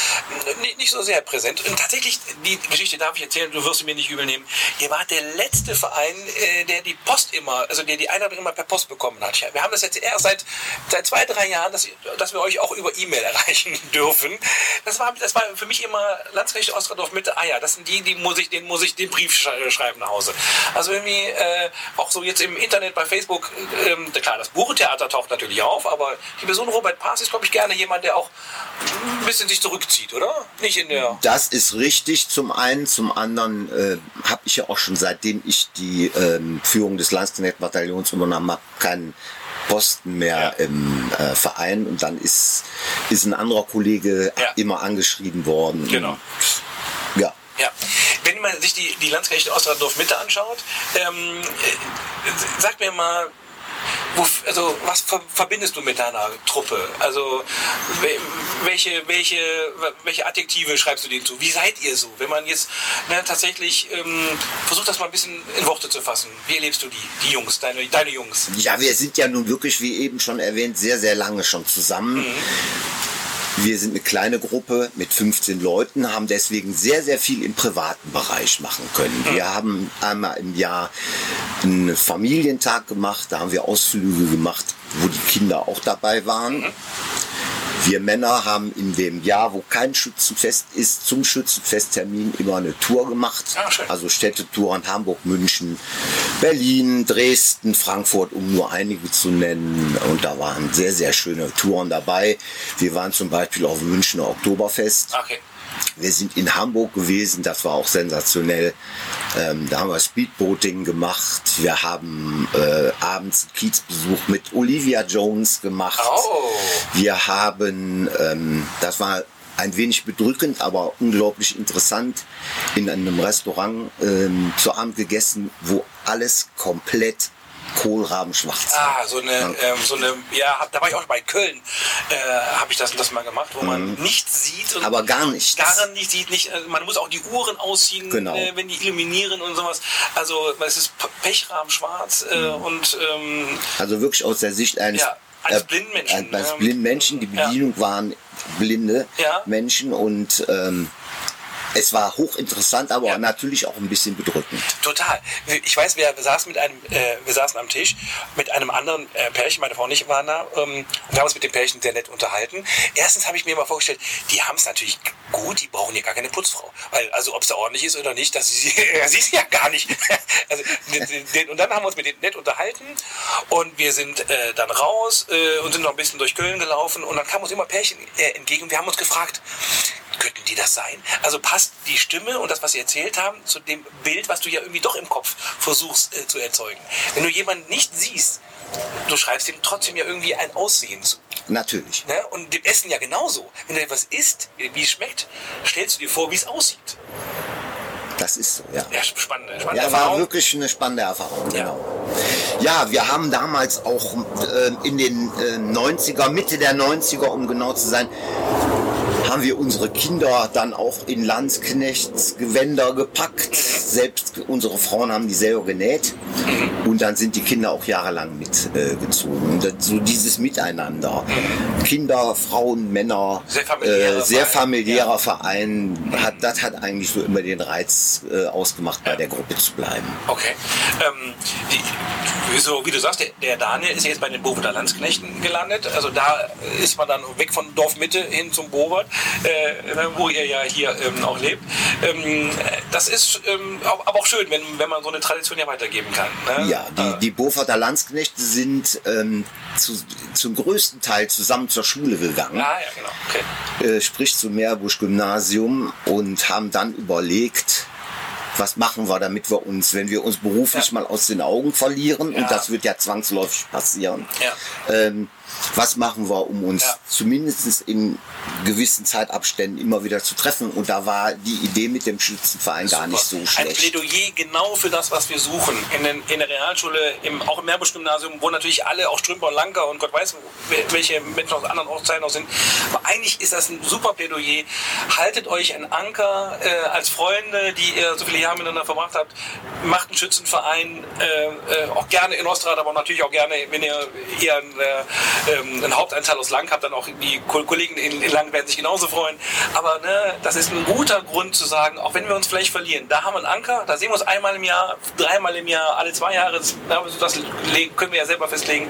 [0.77, 1.65] nicht so sehr präsent.
[1.65, 4.47] Und tatsächlich, die Geschichte darf ich erzählen, du wirst sie mir nicht übel nehmen.
[4.81, 8.53] Ihr wart der letzte Verein, äh, der die Post immer, also der die Einladung immer
[8.53, 9.41] per Post bekommen hat.
[9.53, 10.45] Wir haben das jetzt erst seit,
[10.91, 11.89] seit zwei, drei Jahren, dass,
[12.19, 14.39] dass wir euch auch über E-Mail erreichen dürfen.
[14.85, 18.03] Das war, das war für mich immer Landskirche Ostradorf Mitte, ah ja, das sind die,
[18.03, 20.35] die muss ich, den muss ich den Brief sch- schreiben nach Hause.
[20.75, 23.51] Also irgendwie äh, auch so jetzt im Internet bei Facebook,
[23.87, 27.53] ähm, klar, das Buchetheater taucht natürlich auf, aber die Person Robert Paas ist, glaube ich,
[27.53, 28.31] gerne jemand, der auch
[29.21, 30.47] ein bisschen sich zurückzieht, oder?
[30.61, 31.19] Nicht in der.
[31.23, 32.87] Das ist richtig zum einen.
[32.87, 38.13] Zum anderen äh, habe ich ja auch schon seitdem ich die ähm, Führung des Landsknecht-Bataillons
[38.13, 39.15] übernommen habe, keinen
[39.69, 40.49] Posten mehr Ja.
[40.65, 41.87] im äh, Verein.
[41.87, 42.65] Und dann ist,
[43.11, 44.51] ist ein anderer Kollege Ja.
[44.57, 45.89] immer angeschrieben worden.
[45.89, 46.19] Genau.
[47.17, 47.33] Ja.
[47.57, 47.71] Ja,
[48.25, 50.59] wenn man sich die, die Landskirche Ostradorf Mitte anschaut,
[50.97, 53.29] ähm, äh, sag mir mal,
[54.17, 56.77] wo, also was ver verbindest du mit deiner Truppe?
[56.99, 57.43] Also
[58.03, 58.21] wel-
[58.65, 59.37] welche, welche,
[60.05, 61.41] welche Adjektive schreibst du denen zu?
[61.41, 62.09] Wie seid ihr so?
[62.19, 62.69] Wenn man jetzt
[63.09, 64.29] ne, tatsächlich ähm,
[64.67, 66.31] versucht, das mal ein bisschen in Worte zu fassen.
[66.47, 66.97] Wie erlebst du die,
[67.27, 68.49] die Jungs, deine, deine Jungs?
[68.57, 72.25] Ja, wir sind ja nun wirklich, wie eben schon erwähnt, sehr, sehr lange schon zusammen.
[73.59, 78.11] Wir sind eine kleine Gruppe mit 15 Leuten, haben deswegen sehr, sehr viel im privaten
[78.11, 79.25] Bereich machen können.
[79.33, 80.91] Wir haben einmal im Jahr
[81.63, 86.65] einen Familientag gemacht, da haben wir Ausflüge gemacht, wo die Kinder auch dabei waren.
[87.87, 93.07] Wir Männer haben in dem Jahr, wo kein Schützenfest ist, zum Schützenfesttermin immer eine Tour
[93.07, 93.45] gemacht.
[93.57, 93.69] Ah.
[93.89, 95.79] Also Städtetouren Hamburg, München,
[96.41, 99.99] Berlin, Dresden, Frankfurt, um nur einige zu nennen.
[100.11, 102.39] Und da waren sehr, sehr schöne Touren dabei.
[102.79, 105.15] Wir waren zum Beispiel auf dem Münchner Oktoberfest.
[105.23, 105.39] Okay.
[105.97, 108.73] Wir sind in Hamburg gewesen, das war auch sensationell.
[109.37, 111.43] Ähm, da haben wir Speedboating gemacht.
[111.59, 116.01] Wir haben äh, abends Kiezbesuch mit Olivia Jones gemacht.
[116.03, 116.51] Oh.
[116.93, 119.23] Wir haben, ähm, das war
[119.57, 122.25] ein wenig bedrückend, aber unglaublich interessant,
[122.75, 127.31] in einem Restaurant ähm, zu Abend gegessen, wo alles komplett
[127.83, 128.73] Kohlrabenschwarz.
[128.75, 131.61] Ah, so eine, ähm, so eine, ja, hab- da war ich auch bei Köln,
[132.11, 132.15] äh,
[132.59, 134.75] habe ich das, das mal gemacht, wo man nichts sieht.
[134.75, 134.87] Und Mhm.
[134.87, 135.57] Aber gar nichts.
[135.57, 138.35] Gar nicht sieht, nicht, also man muss auch die Uhren ausziehen, Genau.
[138.37, 139.81] äh, wenn die illuminieren und sowas.
[140.15, 142.55] Also es ist P- Pechrahmen schwarz äh, Mhm.
[142.63, 146.83] und ähm, Also wirklich aus der Sicht eines, Ja, eines blinden Menschen, Eines ähm, blinden
[146.83, 147.21] Menschen.
[147.21, 147.47] Die ja.
[147.47, 148.15] Bedienung waren
[148.59, 149.43] blinde Ja.
[149.47, 150.91] Menschen und ähm,
[151.75, 153.19] es war hochinteressant, aber Ja.
[153.19, 154.63] natürlich auch ein bisschen bedrückend.
[154.83, 155.21] Total.
[155.65, 157.97] Ich weiß, wir, saßen mit einem, äh, wir saßen am Tisch
[158.37, 161.25] mit einem anderen äh, Pärchen, meine Frau und ich waren da, ähm, und wir haben
[161.25, 162.65] uns mit dem Pärchen sehr nett unterhalten.
[162.95, 164.99] Erstens habe ich mir mal vorgestellt, die haben es natürlich
[165.33, 166.73] gut, die brauchen hier gar keine Putzfrau.
[166.91, 169.43] Weil, also ob es da ordentlich ist oder nicht, das sie, ja, sie ist ja
[169.45, 169.89] gar nicht.
[170.49, 170.63] also,
[171.51, 172.85] und dann haben wir uns mit denen nett unterhalten
[173.51, 177.05] und wir sind äh, dann raus äh, und sind noch ein bisschen durch Köln gelaufen
[177.05, 179.41] und dann kamen uns immer Pärchen äh, entgegen und wir haben uns gefragt,
[180.19, 181.03] Könnten die das sein?
[181.23, 184.49] Also passt die Stimme und das, was sie erzählt haben, zu dem Bild, was du
[184.49, 186.81] ja irgendwie doch im Kopf versuchst äh, zu erzeugen.
[187.15, 188.41] Wenn du jemanden nicht siehst,
[189.09, 191.19] du schreibst ihm trotzdem ja irgendwie ein Aussehen zu.
[191.49, 192.07] Natürlich.
[192.07, 192.15] Ne?
[192.31, 193.51] Und dem Essen ja genauso.
[193.67, 195.27] Wenn du etwas isst, wie es schmeckt,
[195.67, 196.97] stellst du dir vor, wie es aussieht.
[198.19, 198.87] Das ist so, ja.
[198.93, 200.21] Ja, spannende, spannende Ja, war Erfahrung.
[200.21, 201.59] wirklich eine spannende Erfahrung, Ja.
[201.65, 201.85] genau.
[202.61, 207.73] Ja, wir haben damals auch äh, in den äh, 90er, Mitte der 90er, um genau
[207.73, 208.09] zu sein,
[209.35, 213.57] haben wir unsere Kinder dann auch in Landsknechtsgewänder gepackt.
[213.57, 216.15] Selbst unsere Frauen haben die selber genäht.
[216.85, 219.61] Und dann sind die Kinder auch jahrelang mitgezogen.
[219.61, 221.25] Äh, so dieses Miteinander.
[221.85, 224.63] Kinder, Frauen, Männer, Sehr familiärer äh, sehr Verein.
[224.63, 226.13] familiärer Verein.
[226.23, 230.07] Hat, das hat eigentlich so immer den Reiz äh, ausgemacht, bei der Gruppe zu bleiben.
[230.29, 230.55] Okay.
[231.01, 231.35] Ähm,
[231.73, 235.89] die, so wie du sagst, der, der Daniel ist jetzt bei den Boveter Landsknechten gelandet.
[235.93, 236.49] Also da
[236.81, 239.07] ist man dann weg von Dorfmitte hin zum Bovert,
[240.17, 241.63] wo ihr ja hier ähm, auch lebt.
[242.03, 242.51] Ähm,
[242.91, 246.29] das ist ähm, aber auch schön, wenn, wenn man so eine Tradition ja weitergeben kann.
[246.65, 246.71] Ne?
[246.71, 249.01] Ja, die, Äh, die Boferter Landsknechte sind
[249.77, 249.93] zu,
[250.35, 253.09] zum größten Teil zusammen zur Schule gegangen, Ah, ja, genau.
[253.81, 253.97] Okay.
[253.97, 257.87] äh, sprich zum Meerbusch-Gymnasium und haben dann überlegt,
[258.57, 260.95] was machen wir, damit wir uns, wenn wir uns beruflich Ja.
[260.95, 262.39] mal aus den Augen verlieren, Ja.
[262.43, 264.27] und das wird ja zwangsläufig passieren,
[264.89, 264.95] Ja.
[264.95, 265.29] ähm,
[265.75, 266.97] was machen wir, um uns Ja.
[267.09, 268.19] zumindest in
[268.65, 270.71] gewissen Zeitabständen immer wieder zu treffen?
[270.71, 273.79] Und da war die Idee mit dem Schützenverein gar nicht so Ein schlecht.
[273.79, 275.77] Plädoyer genau für das, was wir suchen.
[275.97, 279.55] In, den, in der Realschule, im, auch im Meerbusch-Gymnasium, wo natürlich alle, auch Strümper und
[279.55, 280.35] Lanker und Gott weiß,
[280.71, 282.47] wel- welche Menschen aus anderen Ortsteilen auch sind.
[282.93, 284.65] Aber eigentlich ist das ein super Plädoyer.
[285.17, 289.33] Haltet euch einen Anker äh, als Freunde, die ihr so viele Jahre miteinander verbracht habt.
[289.85, 294.09] Macht einen Schützenverein, äh, äh, auch gerne in Ostrad, aber natürlich auch gerne, wenn ihr
[294.41, 298.23] eher einen, äh, ähm, einen Hauptanteil aus Lang habt, dann auch die Ko- Kollegen in,
[298.23, 299.37] in Lang werden sich genauso freuen.
[299.75, 303.09] Aber ne, das ist ein guter Grund zu sagen, auch wenn wir uns vielleicht verlieren,
[303.09, 305.97] da haben wir einen Anker, da sehen wir uns einmal im Jahr, dreimal im Jahr,
[305.99, 306.77] alle zwei Jahre, das,
[307.21, 307.39] das
[307.97, 308.89] können wir ja selber festlegen.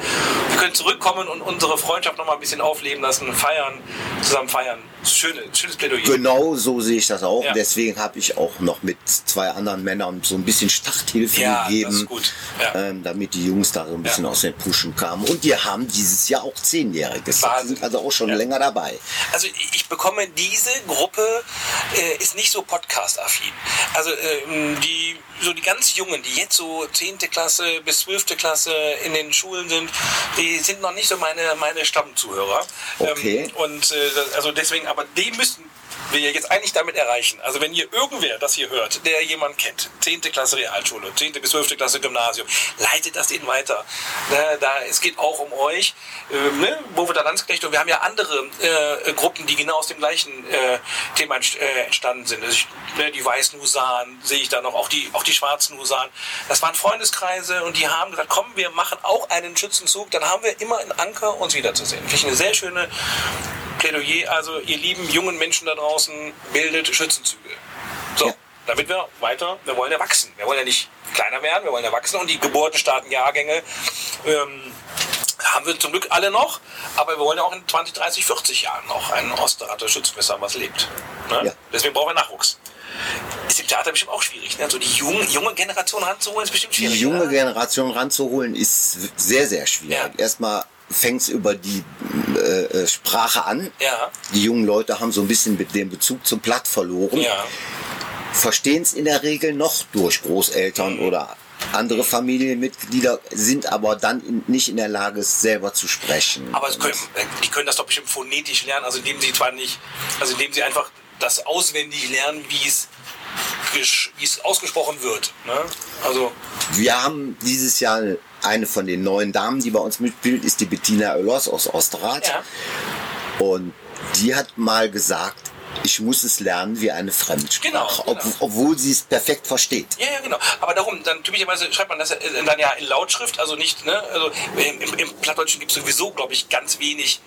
[0.48, 3.82] Wir können zurückkommen und unsere Freundschaft noch mal ein bisschen aufleben lassen, feiern,
[4.22, 4.78] zusammen feiern.
[5.06, 6.02] Schöne, schönes Plädoyer.
[6.02, 7.44] Genau so sehe ich das auch.
[7.44, 7.52] Ja.
[7.52, 12.08] Deswegen habe ich auch noch mit zwei anderen Männern so ein bisschen Starthilfe Ja, gegeben.
[12.60, 12.74] Ja.
[12.74, 15.24] Ähm, damit die Jungs da so ein bisschen aus den Puschen kamen.
[15.24, 17.44] Und die haben dieses Jahr auch Zehnjähriges.
[17.64, 18.98] Sind also auch schon länger dabei.
[19.32, 21.22] Also ich ich bekomme, diese Gruppe
[21.94, 23.52] äh, ist nicht so podcast-affin.
[23.92, 27.18] Also ähm, die, so die ganz Jungen, die jetzt so 10.
[27.30, 28.36] Klasse bis 12.
[28.36, 28.72] Klasse
[29.04, 29.90] in den Schulen sind,
[30.36, 32.66] die sind noch nicht so meine, meine Stammzuhörer.
[32.98, 33.44] Okay.
[33.44, 35.68] Ähm, und äh, also deswegen, aber die müssen
[36.14, 37.40] wir jetzt eigentlich damit erreichen.
[37.42, 40.20] Also wenn ihr irgendwer das hier hört, der jemand kennt, 10.
[40.22, 41.32] Klasse Realschule, 10.
[41.32, 41.76] bis 12.
[41.76, 42.46] Klasse Gymnasium,
[42.78, 43.84] leitet das denen weiter.
[44.30, 45.94] Ne, da, es geht auch um euch,
[46.32, 48.48] ähm, ne, wo wir da Landsknecht und wir haben ja andere
[49.06, 50.78] äh, Gruppen, die genau aus dem gleichen äh,
[51.16, 52.42] Thema äh, entstanden sind.
[52.42, 55.78] Also ich, ne, die weißen Husaren sehe ich da noch, auch die, auch die schwarzen
[55.78, 56.10] Husaren.
[56.48, 60.42] Das waren Freundeskreise und die haben gesagt, komm, wir machen auch einen Schützenzug, dann haben
[60.42, 62.02] wir immer einen Anker, uns wiederzusehen.
[62.02, 62.88] Finde ich eine sehr schöne
[63.84, 66.03] Plädoyer, also ihr lieben jungen Menschen da draußen,
[66.52, 67.50] bildet Schützenzüge.
[68.16, 68.34] So, Ja.
[68.66, 70.32] damit wir weiter, wir wollen ja wachsen.
[70.36, 73.62] Wir wollen ja nicht kleiner werden, wir wollen ja wachsen und die Geburtenstarten, Jahrgänge
[74.26, 74.72] ähm,
[75.42, 76.60] haben wir zum Glück alle noch,
[76.96, 80.54] aber wir wollen ja auch in 20, 30, 40 Jahren noch ein Osterrater Schützenmesser, was
[80.54, 80.88] lebt.
[81.30, 81.42] Ne?
[81.46, 81.52] Ja.
[81.72, 82.58] Deswegen brauchen wir Nachwuchs.
[83.48, 84.56] Ist im Theater bestimmt auch schwierig.
[84.58, 84.70] Ne?
[84.70, 87.00] So die junge, junge Generation ranzuholen ist bestimmt Die schwierig.
[87.00, 87.28] junge ne?
[87.28, 89.96] Generation ranzuholen ist sehr, sehr schwierig.
[89.96, 90.10] Ja.
[90.16, 91.82] Erstmal fängt es über die
[92.36, 93.70] äh, äh, Sprache an.
[93.80, 97.20] Ja, Die jungen Leute haben so ein bisschen mit dem Bezug zum Platt verloren.
[97.20, 97.44] ja.
[98.32, 101.36] verstehen es in der Regel noch durch Großeltern oder
[101.72, 106.54] andere Familienmitglieder, sind aber dann in, nicht in der Lage, es selber zu sprechen.
[106.54, 106.94] Aber können,
[107.42, 109.78] die können das doch bestimmt phonetisch lernen, also indem sie zwar nicht,
[110.20, 112.88] also indem sie einfach das auswendig lernen, wie es,
[113.72, 115.32] wie es ausgesprochen wird.
[115.46, 115.54] Ne?
[116.04, 116.32] Also,
[116.74, 118.02] Wir haben dieses Jahr
[118.42, 122.28] eine von den neuen Damen, die bei uns mitspielt, ist die Bettina Oellers aus Osterrad.
[122.28, 122.42] Ja.
[123.38, 123.72] Und
[124.16, 125.50] die hat mal gesagt,
[125.82, 128.34] ich muss es lernen wie eine Fremdsprache, Genau, ob, genau.
[128.40, 129.86] obwohl sie es perfekt versteht.
[129.98, 130.38] Ja, ja, genau.
[130.60, 133.98] Aber darum, dann typischerweise schreibt man das ja dann ja in Lautschrift, also nicht, ne?
[134.12, 137.20] Also im, im, im Plattdeutschen gibt es sowieso, glaube ich, ganz wenig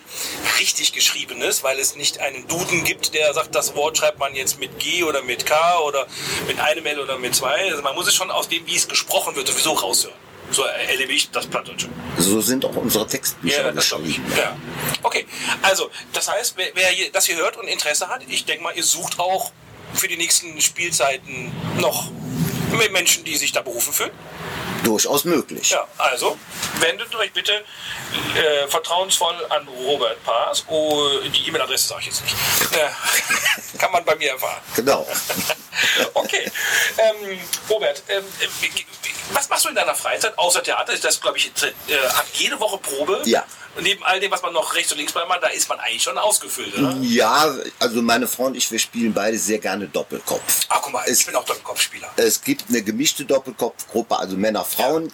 [0.59, 4.59] richtig geschriebenes, weil es nicht einen Duden gibt, der sagt, das Wort schreibt man jetzt
[4.59, 6.07] mit G oder mit K oder
[6.47, 7.69] mit einem L oder mit zwei.
[7.69, 10.15] Also man muss es schon aus dem, wie es gesprochen wird, sowieso raushören.
[10.51, 11.89] So erlebe ich das Plattdeutsche.
[12.17, 14.15] So sind auch unsere Textbücher Ja, das glaube ich.
[14.15, 14.33] geschrieben.
[14.37, 14.55] Ja.
[15.03, 15.25] Okay,
[15.61, 18.73] also das heißt, wer, wer hier, das hier hört und Interesse hat, ich denke mal,
[18.75, 19.51] ihr sucht auch
[19.93, 22.11] für die nächsten Spielzeiten noch
[22.91, 24.11] Menschen, die sich da berufen fühlen.
[24.87, 25.69] Durchaus möglich.
[25.71, 26.37] Ja, also
[26.79, 27.51] wendet euch bitte
[28.35, 30.63] äh, vertrauensvoll an Robert Paas.
[30.69, 32.35] Oh, die E-Mail-Adresse sage ich jetzt nicht.
[32.73, 34.61] Äh, kann man bei mir erfahren.
[34.75, 35.05] Genau.
[36.15, 36.51] Okay.
[36.97, 38.23] Ähm, Robert, ähm,
[38.61, 38.85] wie-
[39.31, 40.91] was machst du in deiner Freizeit außer Theater?
[40.93, 43.21] Ist das, glaube ich, äh, hat jede Woche Probe?
[43.25, 43.43] Ja.
[43.81, 46.03] Neben all dem, was man noch rechts und links bei macht, da ist man eigentlich
[46.03, 46.95] schon ausgefüllt, oder?
[47.01, 50.65] Ja, also meine Frau und ich, wir spielen beide sehr gerne Doppelkopf.
[50.69, 52.09] Ah, guck mal, Es- ich bin auch Doppelkopfspieler.
[52.15, 55.11] Es gibt eine gemischte Doppelkopfgruppe, also Männer, Frauen,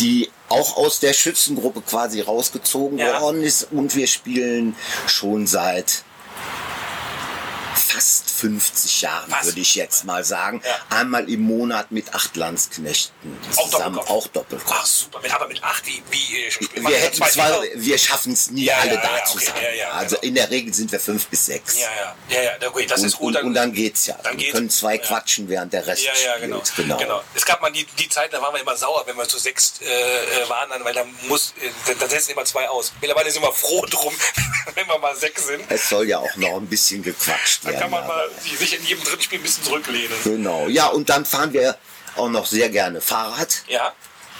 [0.00, 3.20] die auch aus der Schützengruppe quasi rausgezogen Ja.
[3.20, 3.68] worden ist.
[3.70, 4.74] Und wir spielen
[5.06, 6.02] schon seit
[7.74, 9.46] fast 50 Jahren, Was?
[9.46, 10.60] würde ich jetzt mal sagen.
[10.64, 10.96] Ja.
[10.98, 13.96] Einmal im Monat mit acht Landsknechten Auch zusammen.
[13.96, 14.10] Doppelkopf?
[14.10, 14.76] Auch Doppelkopf.
[14.80, 15.20] Ach, super.
[15.34, 16.02] Aber mit acht, wie,
[16.88, 19.58] wir hätten zwar, wir schaffen es nie Ja, alle ja, da ja, okay, zusammen.
[19.78, 20.28] ja, also genau.
[20.28, 21.78] in der Regel sind wir fünf bis sechs.
[21.78, 21.86] Ja,
[22.30, 23.36] ja, ja, okay, das und, ist gut.
[23.36, 24.16] und, und dann geht's ja.
[24.22, 24.52] Dann wir geht's.
[24.52, 26.62] können zwei quatschen, während der Rest Ja, ja, genau.
[26.64, 26.88] spielt.
[26.88, 26.96] genau.
[26.98, 27.22] genau.
[27.34, 29.74] Es gab mal die, die Zeit, da waren wir immer sauer, wenn wir zu sechs
[29.80, 32.92] äh, äh, waren, dann, weil da muss, äh, da- da setzen immer zwei aus.
[33.00, 34.14] Mittlerweile sind wir froh drum,
[34.74, 35.62] wenn wir mal sechs sind.
[35.68, 37.80] Es soll ja auch noch ein bisschen gequatscht Dann werden.
[37.82, 40.16] kann man mal sich in jedem dritten Spiel ein bisschen zurücklehnen.
[40.24, 40.68] Genau.
[40.68, 41.76] Ja, und dann fahren wir
[42.16, 43.62] auch noch sehr gerne Fahrrad.
[43.68, 43.92] Ja,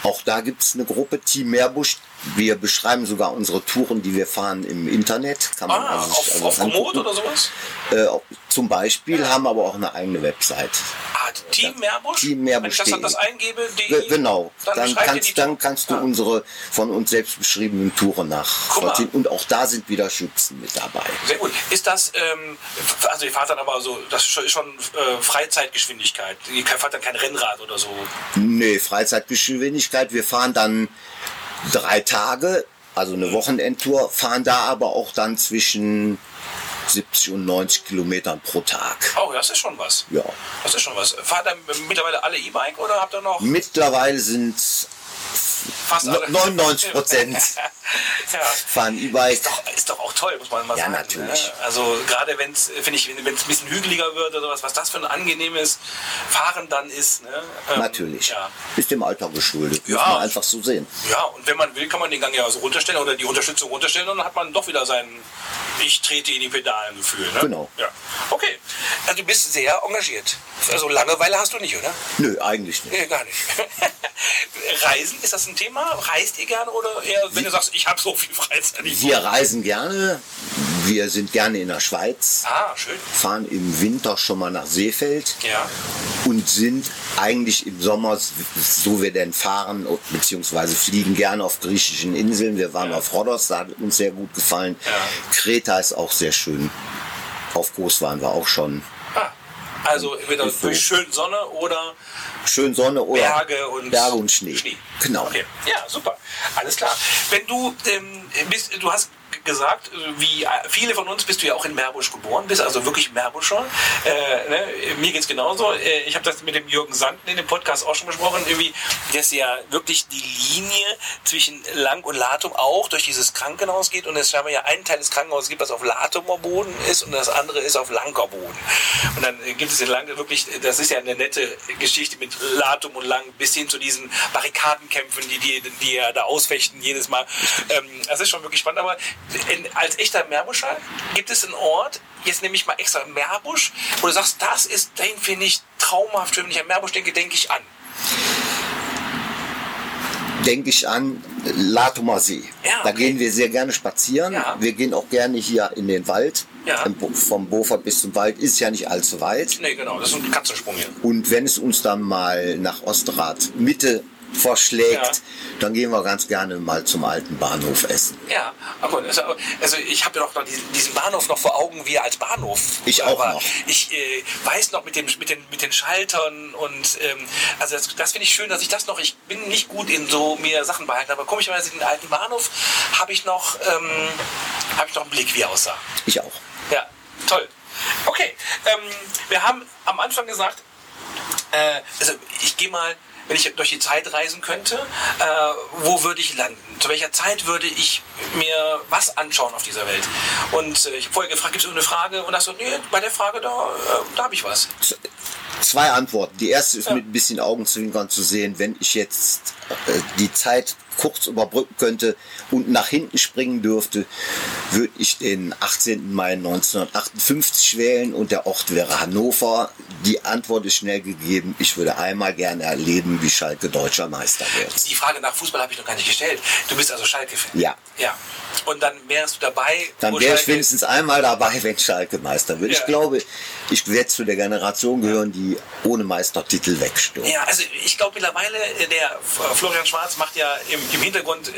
[0.03, 1.99] Auch da gibt es eine Gruppe, Team Meerbusch.
[2.37, 5.51] Wir beschreiben sogar unsere Touren, die wir fahren im Internet.
[5.57, 7.51] Kann man ah, also auf, also auf Komoot oder sowas?
[7.91, 8.07] Äh,
[8.49, 10.71] zum Beispiel haben aber auch eine eigene Website.
[11.15, 12.21] Ah, Team Meerbusch?
[12.21, 13.19] Team Meerbusch Wenn ich das, das DE.
[13.21, 14.51] eingebe, die, Ge- Genau.
[14.67, 16.01] dann, Dann, kannst, dann kannst du Ah.
[16.01, 19.09] unsere von uns selbst beschriebenen Touren nachvollziehen.
[19.13, 21.05] Und auch da sind wieder Schützen mit dabei.
[21.27, 21.53] Sehr gut.
[21.71, 22.59] Ist das, ähm,
[23.09, 26.37] also ihr fahrt dann aber so, das ist schon, ist schon äh, Freizeitgeschwindigkeit.
[26.53, 27.89] Ihr fahrt dann kein Rennrad oder so.
[28.35, 30.13] Nee, Freizeitgeschwindigkeit.
[30.13, 30.89] Wir fahren dann
[31.73, 36.19] drei Tage, also eine Wochenendtour, fahren da aber auch dann zwischen
[36.89, 38.97] 70 und 90 Kilometern pro Tag.
[39.17, 40.07] Oh, das ist schon was.
[40.11, 40.25] Ja.
[40.63, 41.13] Das ist schon was.
[41.23, 41.57] Fahrt ihr
[41.89, 44.57] mittlerweile alle E-Bike oder habt ihr noch Mittlerweile sind
[45.89, 46.31] fast alle?
[46.31, 47.33] 99 Prozent
[48.33, 48.39] ja.
[48.41, 49.33] fahren E-Bike.
[49.35, 50.93] Ist doch, ist doch auch toll, muss man mal Ja, sagen.
[50.95, 51.47] natürlich.
[51.47, 51.53] Ne?
[51.65, 54.73] Also gerade wenn es, finde ich, wenn es ein bisschen hügeliger wird oder sowas, was
[54.73, 55.79] das für ein angenehmes
[56.29, 57.23] Fahren dann ist.
[57.23, 57.43] Ne?
[57.73, 58.29] Ähm, Natürlich.
[58.29, 58.51] Ja.
[58.77, 59.87] Ist dem Alter geschuldet.
[59.89, 60.09] Muss Ja.
[60.09, 60.87] man einfach so sehen.
[61.11, 63.71] ja, und wenn man will, kann man den Gang ja so runterstellen oder die Unterstützung
[63.71, 65.09] runterstellen und dann hat man doch wieder sein
[65.85, 67.31] Ich trete in die Pedalen Gefühl.
[67.33, 67.41] Ne?
[67.41, 67.69] Genau.
[67.77, 67.89] Ja.
[68.31, 68.59] Okay.
[69.07, 70.37] Also du bist sehr engagiert.
[70.71, 71.93] Also Langeweile hast du nicht, oder?
[72.19, 72.93] Nö, eigentlich nicht.
[72.97, 73.37] Nee, gar nicht.
[74.83, 75.81] Reisen, ist das ein Thema?
[75.83, 78.85] Reist ihr gerne oder eher, wenn du sagst, ich habe so viel Freizeit?
[78.85, 80.21] Wir reisen gerne.
[80.87, 82.45] Wir sind gerne in der Schweiz.
[82.47, 82.95] ah, schön.
[83.13, 85.37] Fahren im Winter schon mal nach Seefeld.
[85.43, 85.69] Ja.
[86.27, 92.57] und sind eigentlich im Sommer, so wir denn fahren, beziehungsweise fliegen gerne auf griechischen Inseln.
[92.59, 92.99] Wir waren Ja.
[92.99, 94.77] auf Rhodos, da hat uns sehr gut gefallen.
[94.85, 94.93] Ja.
[95.33, 96.71] Kreta ist auch sehr schön.
[97.55, 98.83] Auf Kos waren wir auch schon.
[99.15, 99.31] Ah,
[99.85, 101.95] also entweder durch schön Sonne oder
[102.47, 104.57] Schön Sonne oder Berge und, Berge und Schnee.
[105.03, 105.27] Genau.
[105.27, 105.45] Okay.
[105.67, 106.17] Ja, super.
[106.57, 106.97] Alles klar.
[107.31, 109.11] Wenn du ähm, bist, du hast
[109.45, 113.13] gesagt, wie viele von uns bist du ja auch in Meerbusch geboren, bist also wirklich
[113.13, 113.65] Meerbuscher.
[114.05, 114.69] Äh, ne?
[114.99, 115.73] Mir geht's genauso.
[115.73, 118.73] Äh, ich habe das mit dem Jürgen Sanden in dem Podcast auch schon besprochen, irgendwie,
[119.15, 120.23] dass ja wirklich die
[120.55, 120.87] Linie
[121.25, 124.99] zwischen Lang und Latum auch durch dieses Krankenhaus geht und es scheinbar ja einen Teil
[124.99, 128.59] des Krankenhauses gibt, das auf Latumer Boden ist und das andere ist auf Lanker Boden.
[129.17, 132.97] Und dann gibt es in Lang wirklich, das ist ja eine nette Geschichte mit Latum
[132.97, 137.27] und Lang bis hin zu diesen Barrikadenkämpfen, die die, die ja da ausfechten jedes Mal.
[137.69, 138.97] Ähm, das ist schon wirklich spannend, aber
[139.49, 140.77] in, als echter Meerbuscher
[141.15, 144.93] gibt es einen Ort, jetzt nehme ich mal extra Meerbusch, wo du sagst, das ist,
[144.99, 146.45] den finde ich traumhaft schön.
[146.45, 147.63] Wenn ich an Meerbusch denke, denke ich an.
[150.47, 151.23] Denke ich an
[151.55, 152.43] Latumer See.
[152.65, 152.99] Ja, Da okay.
[152.99, 154.33] gehen wir sehr gerne spazieren.
[154.33, 154.57] Ja.
[154.59, 156.47] Wir gehen auch gerne hier in den Wald.
[156.65, 156.85] Ja.
[157.13, 159.59] Vom Bofert bis zum Wald ist ja nicht allzu weit.
[159.61, 160.87] Nee, genau, das ist ein Katzensprung hier.
[161.03, 165.11] Und wenn es uns dann mal nach Osterrad Mitte verschlägt, Ja.
[165.61, 168.19] dann gehen wir ganz gerne mal zum alten Bahnhof essen.
[168.29, 169.23] Ja, aber also,
[169.61, 172.61] also ich habe ja noch diesen, diesen Bahnhof noch vor Augen, wie er als Bahnhof
[172.85, 173.35] Ich auch war.
[173.35, 173.43] noch.
[173.67, 177.27] Ich äh, weiß noch mit, dem, mit, den, mit den Schaltern und ähm,
[177.59, 180.09] also das, das finde ich schön, dass ich das noch, ich bin nicht gut in
[180.09, 182.51] so mir Sachen behalten, aber komischerweise den alten Bahnhof
[182.99, 184.09] habe ich noch, ähm,
[184.77, 185.77] habe ich noch einen Blick, wie er aussah.
[186.07, 186.33] Ich auch.
[186.71, 186.87] Ja,
[187.27, 187.47] toll.
[188.07, 188.35] Okay,
[188.67, 188.81] ähm,
[189.29, 190.63] wir haben am Anfang gesagt,
[191.53, 192.13] äh, also
[192.43, 192.95] ich gehe mal,
[193.31, 195.25] wenn ich durch die Zeit reisen könnte, äh,
[195.85, 196.59] wo würde ich landen?
[196.81, 198.03] Zu welcher Zeit würde ich
[198.35, 200.03] mir was anschauen auf dieser Welt?
[200.51, 202.25] Und äh, ich habe vorher gefragt, gibt es irgendeine Frage?
[202.25, 204.67] Und da so, nee, bei der Frage, da, äh, da habe ich was.
[205.61, 206.37] Zwei Antworten.
[206.39, 206.95] Die erste ist Ja.
[206.95, 209.55] mit ein bisschen Augenzwinkern zu sehen, wenn ich jetzt
[209.87, 212.15] äh, die Zeit kurz überbrücken könnte
[212.51, 214.05] und nach hinten springen dürfte,
[214.73, 216.13] würde ich den 18.
[216.13, 219.71] Mai 1958 wählen und der Ort wäre Hannover.
[220.05, 221.57] Die Antwort ist schnell gegeben.
[221.59, 224.91] Ich würde einmal gerne erleben, wie Schalke deutscher Meister wird.
[224.91, 226.39] Die Frage nach Fußball habe ich noch gar nicht gestellt.
[226.69, 227.59] Du bist also Schalke-Fan.
[227.59, 227.75] Ja.
[227.97, 228.15] Ja.
[228.67, 229.89] Und dann wärst du dabei.
[230.01, 232.73] Dann wäre ich wenigstens einmal dabei, wenn Schalke Meister wird.
[232.73, 232.79] Ja.
[232.79, 233.23] Ich glaube,
[233.71, 237.29] ich werde zu der Generation gehören, die ohne Meistertitel wegstürmt.
[237.29, 238.59] Ja, also ich glaube mittlerweile,
[238.91, 239.19] der
[239.55, 241.53] Florian Schwarz macht ja im, im Hintergrund äh,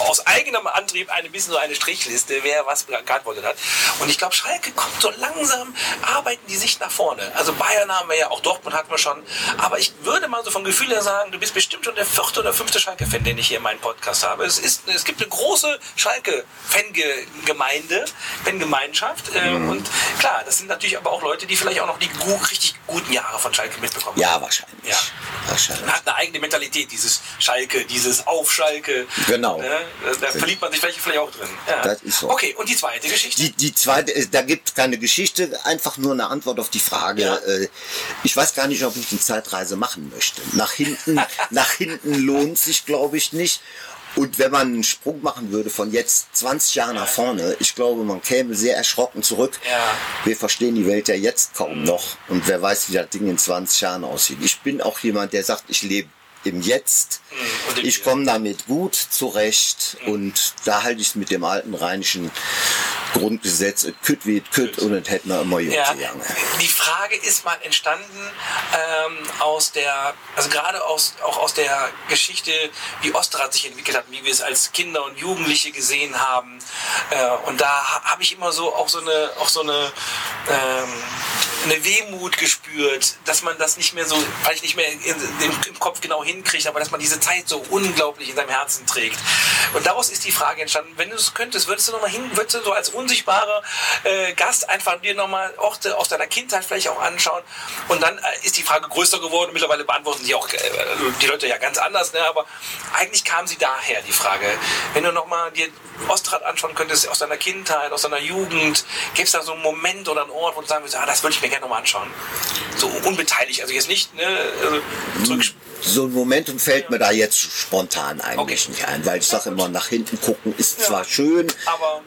[0.00, 3.56] aus eigenem Antrieb ein bisschen so eine Strichliste, wer was geantwortet hat.
[4.00, 7.30] Und ich glaube, Schalke kommt so langsam, arbeiten die sich nach vorne.
[7.34, 9.22] Also Bayern haben wir ja, auch Dortmund hatten wir schon.
[9.58, 12.40] Aber ich würde mal so vom Gefühl her sagen, du bist bestimmt schon der vierte
[12.40, 14.44] oder fünfte Schalke-Fan, den ich hier in meinem Podcast habe.
[14.44, 18.04] Es, ist, es gibt eine große Schalke-Fangemeinde,
[18.44, 19.34] Fangemeinschaft.
[19.34, 22.34] Äh, Und klar, das sind natürlich aber auch Leute, die vielleicht auch noch die gu
[22.50, 24.88] richtig guten Jahre von Schalke mitbekommen Ja, wahrscheinlich.
[24.88, 24.96] Ja.
[25.46, 25.84] wahrscheinlich.
[25.86, 29.06] man hat eine eigene Mentalität, dieses Schalke, dieses Auf Schalke.
[29.26, 29.58] Genau.
[29.58, 29.68] Ne?
[30.20, 31.48] Da verliebt man sich vielleicht, vielleicht auch drin.
[31.68, 31.82] Ja.
[31.82, 32.30] Das ist so.
[32.30, 33.42] Okay, und die zweite Geschichte?
[33.42, 37.22] Die, die zweite, äh, da gibt keine Geschichte, einfach nur eine Antwort auf die Frage.
[37.22, 37.36] Ja.
[37.36, 37.68] Äh,
[38.24, 40.42] Ich weiß gar nicht, ob ich eine Zeitreise machen möchte.
[40.52, 43.60] Nach hinten, nach hinten lohnt sich, glaube ich, nicht.
[44.16, 48.02] Und wenn man einen Sprung machen würde von jetzt 20 Jahren nach vorne, ich glaube,
[48.04, 49.60] man käme sehr erschrocken zurück.
[49.70, 49.94] Ja.
[50.24, 52.16] Wir verstehen die Welt ja jetzt kaum noch.
[52.28, 54.38] Und wer weiß, wie das Ding in 20 Jahren aussieht.
[54.42, 56.08] Ich bin auch jemand, der sagt, ich lebe
[56.44, 57.20] im Jetzt.
[57.30, 59.96] Mhm, im Ich komme damit gut zurecht.
[60.06, 62.30] Und da halte ich es mit dem alten rheinischen
[63.12, 66.22] Grundgesetz, et kütt wie et kütt und es hätten wir immer gut ja, gegangen.
[66.60, 68.30] die Frage ist mal entstanden
[69.06, 72.52] ähm, aus der, also gerade aus, auch aus der Geschichte,
[73.02, 76.58] wie Osterrad sich entwickelt hat, wie wir es als Kinder und Jugendliche gesehen haben.
[77.10, 79.92] Äh, und da ha- habe ich immer so auch so eine, auch so eine,
[80.50, 80.92] ähm,
[81.64, 85.78] eine Wehmut gespürt, dass man das nicht mehr so, vielleicht nicht mehr in, im, im
[85.78, 89.18] Kopf genau hinkriegt, aber dass man diese Zeit so unglaublich in seinem Herzen trägt.
[89.74, 92.30] Und daraus ist die Frage entstanden, wenn du es könntest, würdest du noch mal hin,
[92.34, 93.62] würdest du so als unsichtbarer
[94.04, 97.42] äh, Gast einfach dir nochmal Orte aus deiner Kindheit vielleicht auch anschauen
[97.88, 100.58] und dann äh, ist die Frage größer geworden, mittlerweile beantworten sie auch äh,
[101.22, 102.20] die Leute ja ganz anders, ne?
[102.22, 102.44] aber
[102.94, 104.46] eigentlich kam sie daher, die Frage.
[104.94, 105.68] Wenn du nochmal dir
[106.08, 108.84] Ostrad anschauen könntest aus deiner Kindheit, aus deiner Jugend,
[109.14, 111.22] gäbe es da so einen Moment oder einen Ort, wo du sagen würdest, ah, das
[111.22, 112.08] würde ich mir gerne nochmal anschauen.
[112.76, 114.26] So unbeteiligt, also jetzt nicht, ne,
[114.64, 114.80] also
[115.24, 115.44] zurück,
[115.80, 118.70] So ein Momentum fällt mir da jetzt spontan eigentlich Okay.
[118.70, 122.02] nicht ein, weil ich sage immer, nach hinten gucken ist zwar schön, aber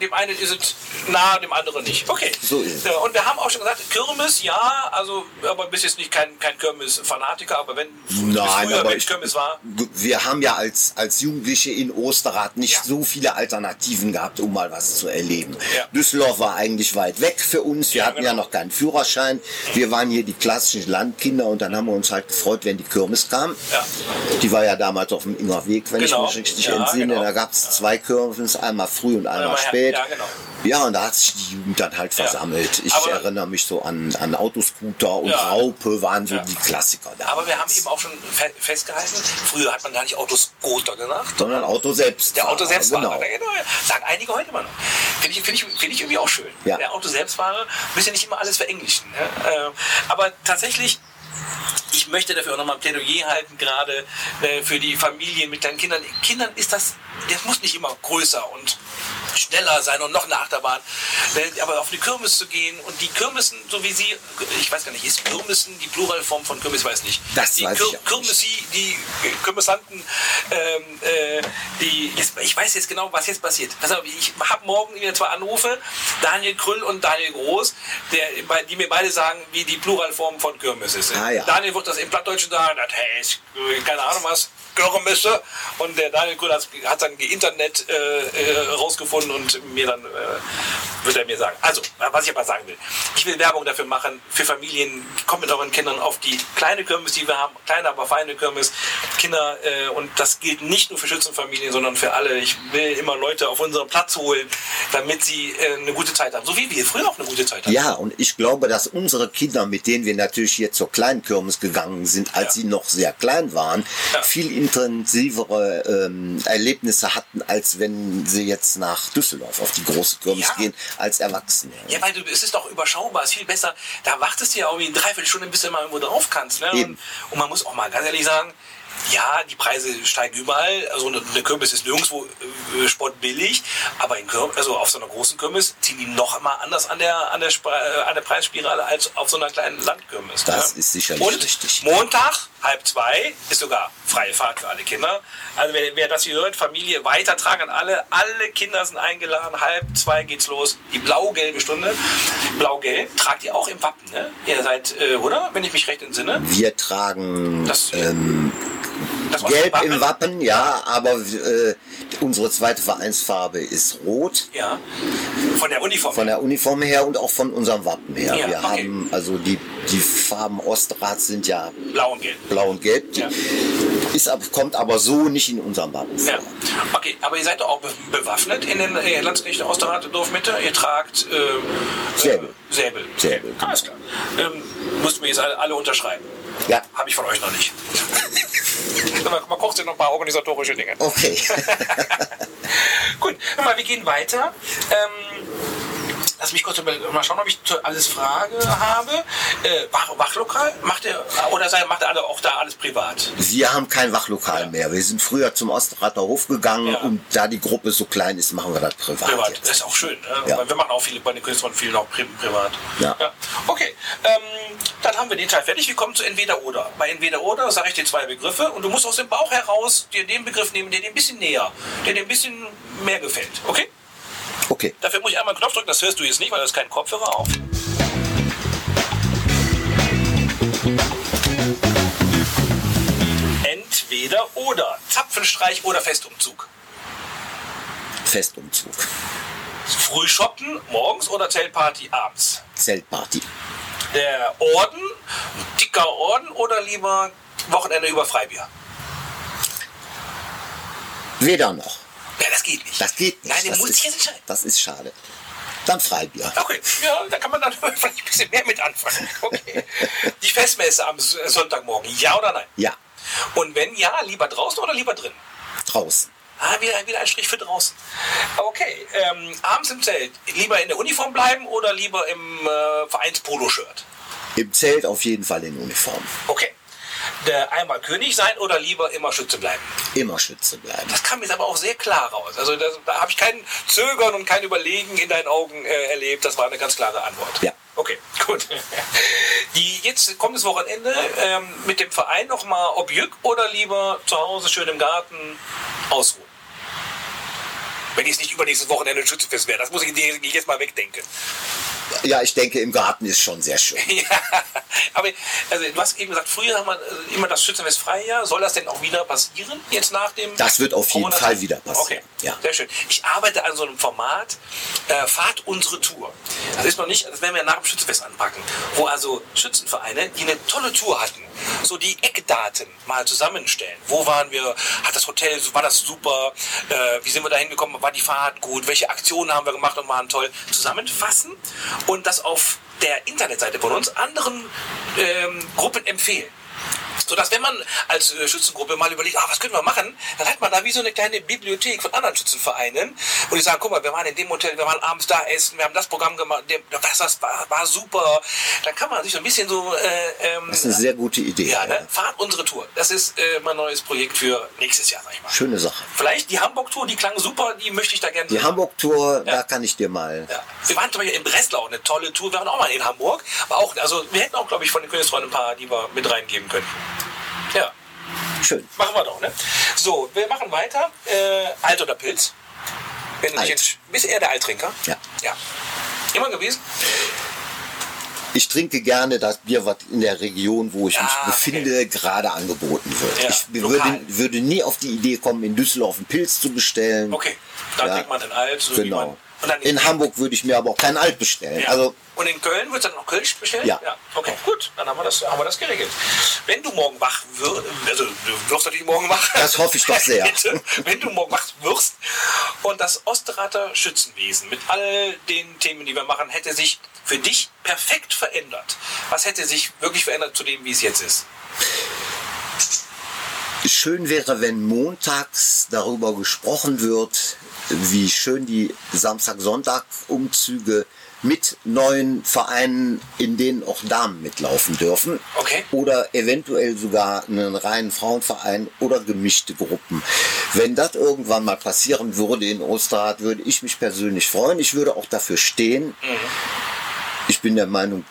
[0.00, 0.74] dem einen ist es
[1.08, 2.08] nah, dem anderen nicht.
[2.08, 2.30] Okay.
[2.42, 2.84] So ist es.
[2.84, 6.38] Ja, und wir haben auch schon gesagt, Kirmes, ja, also, aber bist jetzt nicht kein,
[6.38, 7.88] kein Kirmes-Fanatiker, aber wenn
[8.32, 9.60] Nein, früher, aber ich, Kirmes war,
[9.94, 12.80] wir haben ja als, als Jugendliche in Osterrad nicht Ja.
[12.84, 15.56] so viele Alternativen gehabt, um mal was zu erleben.
[15.76, 15.86] Ja.
[15.92, 17.94] Düsseldorf war eigentlich weit weg für uns.
[17.94, 18.42] Wir Ja, hatten ja genau.
[18.44, 19.40] noch keinen Führerschein.
[19.74, 22.84] Wir waren hier die klassischen Landkinder und dann haben wir uns halt gefreut, wenn die
[22.84, 23.54] Kirmes kam.
[23.72, 23.84] Ja.
[24.42, 26.24] Die war ja damals auf dem Ingerweg, wenn Genau.
[26.28, 27.06] ich mich richtig Ja, entsinne.
[27.14, 27.22] genau.
[27.22, 29.56] Da gab es zwei Kirmes, einmal früh und einmal Einmal
[29.94, 30.08] spät.
[30.10, 30.24] ja, genau.
[30.64, 32.24] Ja, und da hat sich die Jugend dann halt Ja.
[32.24, 32.82] versammelt.
[32.84, 35.48] Ich Aber- erinnere mich so an, an Autoscooter und Ja.
[35.50, 36.42] Raupe waren so Ja.
[36.42, 37.28] die Klassiker da.
[37.28, 41.38] aber wir haben eben auch schon fe festgehalten, früher hat man gar nicht Autoscooter gesagt,
[41.38, 42.36] sondern Auto selbst.
[42.36, 43.18] Der Auto selbstfahrer, Genau.
[43.18, 43.46] genau.
[43.86, 44.70] Sagen einige heute immer noch.
[45.20, 46.46] Finde ich, finde ich, finde ich irgendwie auch schön.
[46.64, 46.76] Ja.
[46.76, 49.10] Der Auto selbstfahrer, müssen ja nicht immer alles verenglischen.
[49.10, 49.72] Ne?
[50.08, 50.98] Aber tatsächlich,
[51.92, 54.04] ich möchte dafür auch nochmal ein Plädoyer halten, gerade
[54.42, 56.02] äh, für die Familien mit kleinen Kindern.
[56.22, 56.94] Kindern ist das,
[57.28, 58.78] das muss nicht immer größer und
[59.34, 60.80] schneller sein und noch eine Achterbahn.
[61.34, 64.16] Äh, Aber auf eine Kirmes zu gehen und die Kirmesen, so wie sie,
[64.60, 67.20] ich weiß gar nicht, ist Kirmesen die Pluralform von Kirmes, weiß nicht.
[67.34, 68.06] Das die weiß ich auch nicht.
[68.06, 68.98] Kirmesi, die
[69.44, 70.04] Kirmesanten,
[70.50, 71.42] ähm, äh,
[71.80, 73.72] die, jetzt, ich weiß jetzt genau, was jetzt passiert.
[73.80, 75.78] Pass auf, ich habe morgen wieder zwei Anrufe,
[76.22, 77.74] Daniel Krüll und Daniel Groß,
[78.12, 81.12] der, die mir beide sagen, wie die Pluralform von Kirmes ist.
[81.20, 81.44] Ah, ja.
[81.44, 85.42] Daniel wird das im Plattdeutschen sagen, das heißt, äh, keine Ahnung was, Kirmesse.
[85.78, 90.08] Und der Daniel Krüll hat, hat dann Internet äh, äh, rausgefunden und mir dann äh,
[91.04, 91.56] wird er mir sagen.
[91.60, 91.82] Also,
[92.12, 92.76] was ich aber sagen will.
[93.16, 95.04] Ich will Werbung dafür machen, für Familien.
[95.26, 97.54] Kommt mit euren Kindern auf die kleine Kirmes, die wir haben.
[97.66, 98.72] Kleine, aber feine Kirmes.
[99.18, 102.38] Kinder, äh, und das gilt nicht nur für Schützenfamilien, sondern für alle.
[102.38, 104.48] Ich will immer Leute auf unseren Platz holen,
[104.92, 106.44] damit sie äh, eine gute Zeit haben.
[106.46, 107.72] So wie wir früher auch eine gute Zeit hatten.
[107.72, 111.60] Ja, und ich glaube, dass unsere Kinder, mit denen wir natürlich hier zur kleinen Kirmes
[111.60, 112.62] gegangen sind, als Ja.
[112.62, 114.22] sie noch sehr klein waren, Ja.
[114.22, 120.48] viel intensivere ähm, Erlebnisse hatten, als wenn sie jetzt nach Düsseldorf auf die große Kirmes
[120.48, 120.54] Ja.
[120.56, 121.72] gehen, als Erwachsene.
[121.88, 123.74] Ja, weil du, es ist doch überschaubar, es ist viel besser.
[124.04, 126.60] Da wartest du ja irgendwie eine Dreiviertelstunde, bis du mal irgendwo drauf kannst.
[126.60, 126.70] Ne?
[126.72, 126.98] Und,
[127.30, 128.52] und man muss auch mal ganz ehrlich sagen,
[129.12, 130.88] ja, die Preise steigen überall.
[130.92, 133.62] Also eine, eine Kirmes ist nirgendwo äh, sportbillig,
[133.98, 136.98] aber in Kirmes, also auf so einer großen Kirmes ziehen die noch mal anders an
[136.98, 140.44] der, an der, äh, an der Preisspirale als auf so einer kleinen Landkirmes.
[140.44, 140.80] Das ne?
[140.80, 141.82] ist sicherlich Und richtig.
[141.82, 145.20] Montag, halb zwei, ist sogar freie Fahrt für alle Kinder.
[145.56, 148.04] Also wer, wer das hier hört, Familie weitertragen an alle.
[148.10, 149.60] Alle Kinder sind eingeladen.
[149.60, 150.78] Halb zwei geht's los.
[150.92, 151.94] Die blau-gelbe Stunde.
[152.58, 154.30] Blau-gelb tragt ihr auch im Wappen, ne?
[154.46, 155.50] Ihr seid, äh, oder?
[155.52, 156.40] Wenn ich mich recht entsinne.
[156.44, 158.52] Wir tragen Das, ähm,
[159.32, 159.92] das Gelb Wappen.
[159.92, 161.74] im Wappen, ja, aber äh,
[162.20, 164.48] unsere zweite Vereinsfarbe ist rot.
[164.52, 164.78] Ja.
[165.58, 166.14] Von der Uniform.
[166.14, 168.36] Von der Uniform her und auch von unserem Wappen her.
[168.36, 168.82] Ja, wir okay.
[168.84, 169.58] haben, also die,
[169.90, 172.48] die Farben Ostrats sind ja Blau und Gelb.
[172.48, 173.16] blau und gelb.
[173.16, 173.28] Ja.
[174.12, 176.32] ist, kommt aber so nicht in unserem Wappen vor.
[176.32, 176.38] Ja.
[176.92, 180.52] Okay, aber ihr seid doch auch be bewaffnet in den äh, Landskirchen Osterrate Dorfmitte.
[180.64, 182.48] Ihr tragt äh, Säbel.
[182.48, 183.04] Äh, Säbel.
[183.16, 183.66] Säbel, genau.
[183.66, 183.96] Alles klar.
[184.38, 184.62] Ähm,
[185.02, 186.24] mussten wir jetzt alle, alle unterschreiben.
[186.68, 186.82] Ja.
[186.94, 187.72] Habe ich von euch noch nicht.
[189.24, 190.94] man, man kocht sich noch ein paar organisatorische Dinge.
[190.98, 191.36] Okay.
[193.20, 194.54] Gut, mal, wir gehen weiter.
[194.90, 195.46] Ähm,
[196.40, 199.12] lass mich kurz über, mal schauen, ob ich alles Frage habe.
[199.62, 200.72] Äh, Wach, Wachlokal?
[200.82, 203.30] Macht ihr, oder sei- macht ihr alle auch da alles privat?
[203.36, 204.90] wir haben kein Wachlokal mehr.
[204.92, 206.98] Wir sind früher zum Ostrater Hof gegangen Ja.
[207.00, 209.62] und da die Gruppe so klein ist, machen wir das privat, Privat, jetzt.
[209.68, 210.18] das ist auch schön.
[210.20, 210.28] Ne?
[210.50, 210.58] Ja.
[210.58, 212.72] Weil Wir machen auch viele bei den Künstlern viel noch pri privat.
[213.00, 213.16] Ja.
[213.66, 215.86] Okay, ähm, dann haben wir den Teil fertig.
[215.88, 216.90] Wir kommen zu Entweder oder.
[216.98, 220.08] Bei Entweder oder sage ich dir zwei Begriffe und du musst aus dem Bauch heraus
[220.12, 221.70] dir den Begriff nehmen, der dir ein bisschen näher,
[222.06, 222.66] der dir ein bisschen
[223.04, 223.50] mehr gefällt.
[223.66, 223.90] Okay?
[224.68, 224.94] Okay.
[225.00, 226.74] Dafür muss ich einmal einen Knopf drücken, das hörst du jetzt nicht, weil das ist
[226.74, 227.48] kein Kopfhörer auf.
[233.64, 234.98] Entweder oder.
[235.08, 236.68] Zapfenstreich oder Festumzug.
[238.24, 238.92] Festumzug.
[239.86, 242.62] Frühshoppen morgens oder Zeltparty abends.
[242.74, 243.40] Zeltparty.
[244.14, 245.00] Der Orden,
[245.80, 247.30] dicker Orden oder lieber
[247.68, 248.68] Wochenende über Freibier?
[251.40, 251.98] Weder noch.
[252.40, 253.00] Ja, das geht nicht.
[253.00, 253.54] Das geht nicht.
[253.54, 254.42] Nein, den das muss ist, ich jetzt entscheiden.
[254.46, 255.12] Das ist schade.
[255.86, 256.52] Dann Freibier.
[256.56, 259.28] Okay, ja, da kann man dann vielleicht ein bisschen mehr mit anfangen.
[259.40, 259.84] Okay.
[260.42, 262.66] Die Festmesse am Sonntagmorgen, ja oder nein?
[262.76, 262.94] Ja,
[263.54, 265.32] Und wenn ja, lieber draußen oder lieber drin?
[265.86, 266.30] draußen.
[266.58, 267.96] Ah, wieder, wieder ein Strich für draußen.
[268.58, 274.04] Okay, ähm, abends im Zelt, lieber in der Uniform bleiben oder lieber im äh, Vereins-Polo-Shirt?
[274.56, 276.22] Im Zelt auf jeden Fall in Uniform.
[276.48, 276.74] Okay.
[277.46, 279.82] Der einmal König sein oder lieber immer Schütze bleiben?
[280.14, 281.08] Immer Schütze bleiben.
[281.10, 282.58] Das kam jetzt aber auch sehr klar raus.
[282.58, 286.44] Also das, da habe ich kein Zögern und kein Überlegen in deinen Augen äh, erlebt.
[286.44, 287.62] Das war eine ganz klare Antwort.
[287.62, 287.72] Ja.
[287.96, 288.66] Okay, gut.
[289.74, 294.36] Die, jetzt kommt das Wochenende ähm, mit dem Verein nochmal ob Jück oder lieber zu
[294.36, 295.58] Hause schön im Garten
[296.10, 296.49] ausruhen.
[298.16, 299.78] Wenn jetzt nicht übernächstes Wochenende Schützenfest wäre.
[299.78, 301.22] Das muss ich jetzt mal wegdenken.
[302.24, 303.98] Ja, ich denke, im Garten ist schon sehr schön.
[304.10, 304.24] Ja,
[305.14, 305.28] aber
[305.70, 308.44] also, du hast eben gesagt, früher haben wir äh, immer das Schützenfest Freijahr.
[308.46, 311.36] Soll das denn auch wieder passieren, jetzt nach dem Das wird auf jeden Corona?
[311.36, 312.22] Fall wieder passieren.
[312.36, 312.58] Okay, Ja.
[312.60, 312.88] sehr schön.
[313.08, 314.56] Ich arbeite an so einem Format,
[315.08, 316.32] äh, Fahrt unsere Tour.
[316.76, 318.62] Das ist noch nicht, das werden wir nach dem Schützenfest anpacken,
[318.96, 321.42] wo also Schützenvereine, die eine tolle Tour hatten,
[321.82, 323.98] so die Eckdaten mal zusammenstellen.
[324.08, 324.74] Wo waren wir?
[325.04, 326.52] Hat das Hotel, war das super?
[326.88, 327.99] Äh, wie sind wir da hingekommen?
[328.00, 328.86] War die Fahrt gut?
[328.86, 330.50] Welche Aktionen haben wir gemacht und waren toll?
[330.70, 331.52] Zusammenfassen
[332.06, 334.64] und das auf der Internetseite von uns anderen
[335.18, 336.50] ähm, Gruppen empfehlen.
[337.30, 337.74] Sodass, wenn man
[338.08, 340.90] als äh, Schützengruppe mal überlegt, ah, was können wir machen, dann hat man da wie
[340.92, 343.16] so eine kleine Bibliothek von anderen Schützenvereinen,
[343.48, 345.78] wo die sagen, guck mal, wir waren in dem Hotel, wir waren abends da essen,
[345.78, 348.40] wir haben das Programm gemacht, das, das war, war super.
[348.84, 349.94] Dann kann man sich so ein bisschen so...
[349.94, 351.70] Äh, ähm, Das ist eine sehr gute Idee.
[351.70, 352.06] ja, ne?
[352.10, 352.86] Fahrt unsere Tour.
[352.94, 355.50] Das ist äh, mein neues Projekt für nächstes Jahr, sag ich mal.
[355.50, 356.02] Schöne Sache.
[356.16, 359.56] Vielleicht die Hamburg-Tour, die klang super, die möchte ich da gerne Die Hamburg-Tour, Ja.
[359.56, 360.46] da kann ich dir mal.
[360.50, 360.62] ja.
[360.86, 362.50] Wir waren zum Beispiel in Breslau, eine tolle Tour.
[362.52, 363.44] Wir waren auch mal in Hamburg.
[363.68, 366.08] Aber auch, also wir hätten auch, glaube ich, von den Königsfreunden ein paar, die wir
[366.14, 366.86] mit reingeben können.
[367.74, 367.92] Ja,
[368.62, 368.86] Schön.
[368.98, 369.52] machen wir doch, ne?
[369.96, 371.10] So, wir machen weiter.
[371.26, 372.52] Äh, Alt oder Pilz?
[373.40, 373.68] Wenn du Alt.
[373.68, 374.92] jetzt, bist eher der Alttrinker?
[375.06, 375.16] Ja.
[375.42, 375.56] Ja.
[376.34, 376.78] Immer gewesen?
[378.52, 381.46] Ich trinke gerne das Bier, was in der Region, wo ich Ah, mich okay.
[381.46, 383.42] befinde, gerade angeboten wird.
[383.42, 387.32] Ja, ich würde, würde nie auf die Idee kommen, in Düsseldorf einen Pilz zu bestellen.
[387.32, 387.56] Okay.
[387.96, 388.14] Dann Ja.
[388.14, 389.36] trinkt man den Alt, so Genau.
[389.82, 391.80] In Hamburg würde ich mir aber auch kein Alt bestellen.
[391.80, 391.88] Ja.
[391.88, 393.84] Also und in Köln wird dann noch Kölsch bestellt?
[393.84, 394.00] Ja.
[394.34, 396.08] Okay, gut, dann haben wir das, haben wir das geregelt.
[396.64, 399.52] Wenn du morgen wach wirst, also du wirst natürlich morgen wach.
[399.52, 400.50] Das hoffe ich doch sehr.
[401.04, 402.14] Wenn du morgen wach wirst
[402.82, 407.68] und das Osterrater Schützenwesen mit all den Themen, die wir machen, hätte sich für dich
[407.82, 408.96] perfekt verändert.
[409.28, 411.44] Was hätte sich wirklich verändert zu dem, wie es jetzt ist?
[413.86, 417.56] Schön wäre, wenn montags darüber gesprochen wird,
[417.88, 421.06] wie schön die Samstag-Sonntag-Umzüge
[421.42, 425.40] mit neuen Vereinen, in denen auch Damen mitlaufen dürfen.
[425.56, 425.84] Okay.
[425.90, 430.22] Oder eventuell sogar einen reinen Frauenverein oder gemischte Gruppen.
[430.74, 434.78] Wenn das irgendwann mal passieren würde in Osterrad, würde ich mich persönlich freuen.
[434.78, 436.14] Ich würde auch dafür stehen.
[437.48, 438.24] Ich bin der Meinung,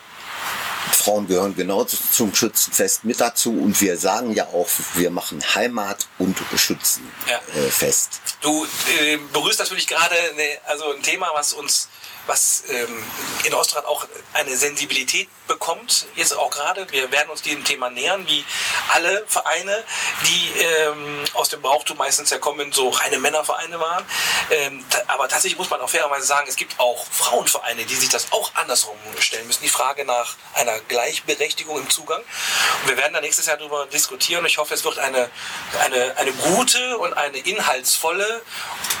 [0.92, 6.06] Frauen gehören genau zum Schützenfest mit dazu und wir sagen ja auch, wir machen Heimat
[6.18, 7.00] und Schützenfest.
[7.28, 7.36] Ja.
[7.60, 8.20] Äh, Fest.
[8.40, 11.88] Du äh, berührst natürlich gerade ne, also ein Thema, was uns
[12.30, 13.02] was ähm,
[13.42, 16.86] in Ostrad auch eine Sensibilität bekommt, jetzt auch gerade.
[16.92, 18.44] Wir werden uns diesem Thema nähern, wie
[18.94, 19.82] alle Vereine,
[20.28, 24.04] die ähm, aus dem Brauchtum meistens ja kommen, so reine Männervereine waren.
[24.52, 28.30] Ähm, aber tatsächlich muss man auch fairerweise sagen, es gibt auch Frauenvereine, die sich das
[28.30, 29.64] auch andersrum stellen müssen.
[29.64, 32.20] Die Frage nach einer Gleichberechtigung im Zugang.
[32.82, 34.46] Und wir werden da nächstes Jahr darüber diskutieren.
[34.46, 35.28] Ich hoffe, es wird eine,
[35.84, 38.42] eine, eine gute und eine inhaltsvolle,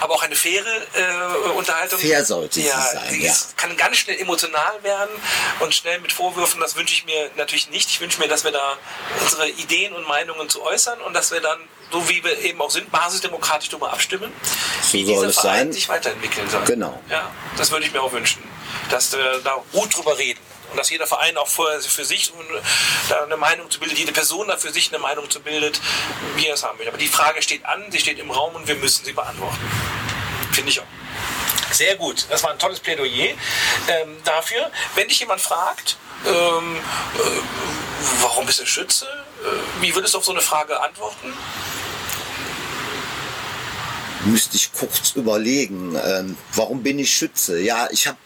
[0.00, 2.00] aber auch eine faire äh, Unterhaltung.
[2.00, 3.32] Fair sollte sie ja, sein, sie ja.
[3.32, 5.10] ist, kann ganz schnell emotional werden
[5.60, 6.60] und schnell mit Vorwürfen.
[6.60, 7.88] Das wünsche ich mir natürlich nicht.
[7.90, 8.76] Ich wünsche mir, dass wir da
[9.20, 11.58] unsere Ideen und Meinungen zu äußern und dass wir dann,
[11.92, 14.32] so wie wir eben auch sind, basisdemokratisch darüber abstimmen,
[14.82, 15.72] So wie soll dieser es Verein sein.
[15.72, 16.64] sich weiterentwickeln soll.
[16.64, 17.00] Genau.
[17.08, 18.42] Ja, das würde ich mir auch wünschen,
[18.90, 20.40] dass wir da gut drüber reden.
[20.70, 22.32] Und dass jeder Verein auch für, für sich
[23.24, 25.80] eine Meinung zu bildet, jede Person da für sich eine Meinung zu bildet,
[26.36, 26.86] wie er es haben will.
[26.86, 29.58] Aber die Frage steht an, sie steht im Raum und wir müssen sie beantworten.
[30.52, 30.84] Finde ich auch.
[31.72, 33.34] Sehr gut, das war ein tolles Plädoyer
[33.88, 34.70] ähm, dafür.
[34.94, 35.96] Wenn dich jemand fragt,
[36.26, 37.20] ähm, äh,
[38.20, 41.32] warum bist du Schütze, äh, wie würdest du auf so eine Frage antworten?
[44.24, 47.58] Müsste ich kurz überlegen, ähm, warum bin ich Schütze?
[47.60, 48.18] Ja, ich habe,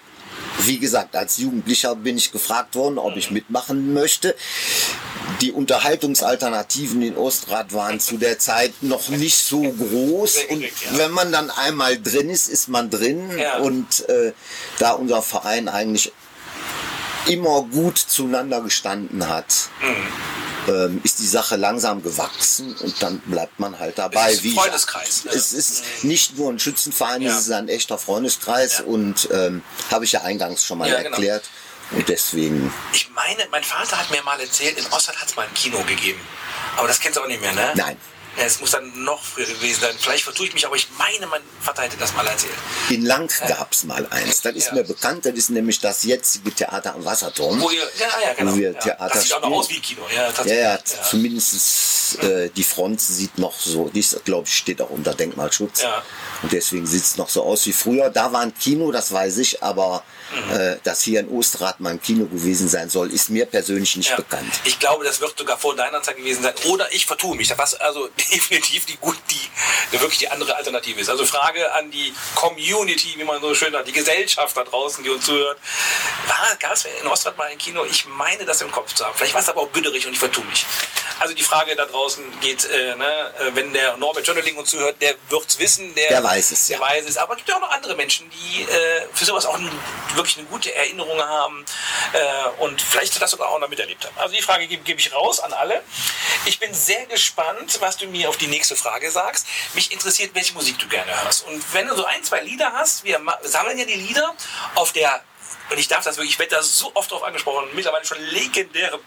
[0.60, 4.34] wie gesagt, als Jugendlicher bin ich gefragt worden, ob ich mitmachen möchte.
[5.40, 10.38] Die Unterhaltungsalternativen in Ostrad waren zu der Zeit noch nicht so groß.
[10.50, 10.64] Und
[10.98, 13.30] wenn man dann einmal drin ist, ist man drin.
[13.60, 14.32] Und äh,
[14.78, 16.12] da unser Verein eigentlich
[17.26, 20.43] immer gut zueinander gestanden hat, Mhm.
[20.68, 24.32] Ähm, ist die Sache langsam gewachsen und dann bleibt man halt dabei.
[24.32, 25.30] Es ist ein Freundeskreis, ne?
[25.32, 27.32] Es ist nicht nur ein Schützenverein, Ja.
[27.32, 28.84] es ist ein echter Freundeskreis Ja.
[28.84, 31.10] und ähm, habe ich ja eingangs schon mal Ja, genau.
[31.10, 31.44] erklärt.
[31.90, 35.46] Und deswegen, Ich meine, mein Vater hat mir mal erzählt, in Ostrad hat es mal
[35.46, 36.20] ein Kino gegeben.
[36.76, 37.72] Aber das kennst du auch nicht mehr, ne?
[37.74, 37.96] nein.
[38.36, 39.94] Es muss dann noch früher gewesen sein.
[39.98, 42.52] Vielleicht vertue ich mich, aber ich meine, mein Vater hätte das mal erzählt.
[42.90, 44.42] In Lang gab es mal eins.
[44.42, 44.74] Das ist Ja.
[44.74, 47.60] mir bekannt, das ist nämlich das jetzige Theater am Wasserturm.
[47.60, 48.52] Wo ihr, ja, ja, genau.
[48.52, 48.78] Wo wir ja.
[48.78, 50.02] Theater das sieht auch noch aus wie Kino.
[50.14, 50.58] Ja, Ja, tatsächlich.
[50.62, 50.78] ja,
[51.10, 55.84] zumindest äh, die Front sieht noch so, die glaube ich, steht auch unter Denkmalschutz.
[56.42, 58.10] Und deswegen sieht es noch so aus wie früher.
[58.10, 60.02] Da war ein Kino, das weiß ich, aber.
[60.52, 64.10] Äh, dass hier in Osterrad mal ein Kino gewesen sein soll, ist mir persönlich nicht
[64.10, 64.16] Ja.
[64.16, 64.52] bekannt.
[64.64, 66.54] Ich glaube, das wird sogar vor deiner Zeit gewesen sein.
[66.66, 67.56] Oder ich vertue mich.
[67.56, 71.08] Was also definitiv die gut, die, wirklich die andere Alternative ist.
[71.08, 75.10] Also Frage an die Community, wie man so schön sagt, die Gesellschaft da draußen, die
[75.10, 75.58] uns zuhört.
[76.26, 77.84] War, gab es in Ostrad mal ein Kino?
[77.84, 79.14] Ich meine, das im Kopf zu haben.
[79.16, 80.64] Vielleicht war es aber auch Büderich und ich vertue mich.
[81.20, 83.06] Also die Frage da draußen geht, äh, ne,
[83.38, 85.94] äh, wenn der Norbert Schönderling uns zuhört, der wird es wissen.
[85.94, 86.82] Der, Der weiß es, Der ja.
[86.82, 87.16] weiß es.
[87.16, 88.66] Aber es gibt ja auch noch andere Menschen, die äh,
[89.12, 89.70] für sowas auch ein,
[90.16, 91.64] wirklich eine gute Erinnerung haben
[92.12, 94.16] äh, und vielleicht das sogar auch noch miterlebt haben.
[94.18, 95.82] Also die Frage gebe gebe ich raus an alle.
[96.46, 99.46] Ich bin sehr gespannt, was du mir auf die nächste Frage sagst.
[99.74, 101.46] Mich interessiert, welche Musik du gerne hörst.
[101.46, 104.34] Und wenn du so ein, zwei Lieder hast, wir sammeln ja die Lieder
[104.74, 105.22] auf der,
[105.70, 109.00] und ich darf das wirklich, ich werde da so oft drauf angesprochen, mittlerweile schon legendäre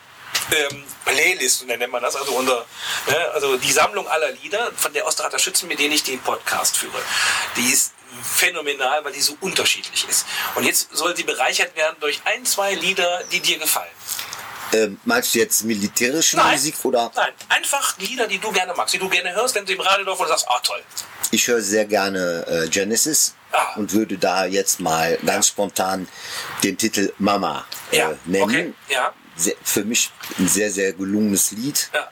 [0.51, 2.65] ähm, Playlist, und dann nennt man das, also unser,
[3.07, 6.77] ne, also die Sammlung aller Lieder von der Osterrater Schützen, mit denen ich den Podcast
[6.77, 7.01] führe.
[7.55, 7.93] Die ist
[8.23, 10.25] phänomenal, weil die so unterschiedlich ist.
[10.55, 13.89] Und jetzt soll sie bereichert werden durch ein, zwei Lieder, die dir gefallen.
[14.73, 17.09] Ähm, meinst du jetzt militärische Musik oder?
[17.15, 20.05] Nein, einfach Lieder, die du gerne magst, die du gerne hörst, wenn du im Radio
[20.05, 20.83] läuft und sagst, ah toll.
[21.31, 23.75] Ich höre sehr gerne äh, Genesis Ah.
[23.77, 26.05] und würde da jetzt mal ganz spontan
[26.63, 28.43] den Titel Mama äh, Ja, nennen.
[28.43, 29.13] okay, ja.
[29.37, 31.89] Sehr, für mich ein sehr, sehr gelungenes Lied.
[31.93, 32.11] Ja.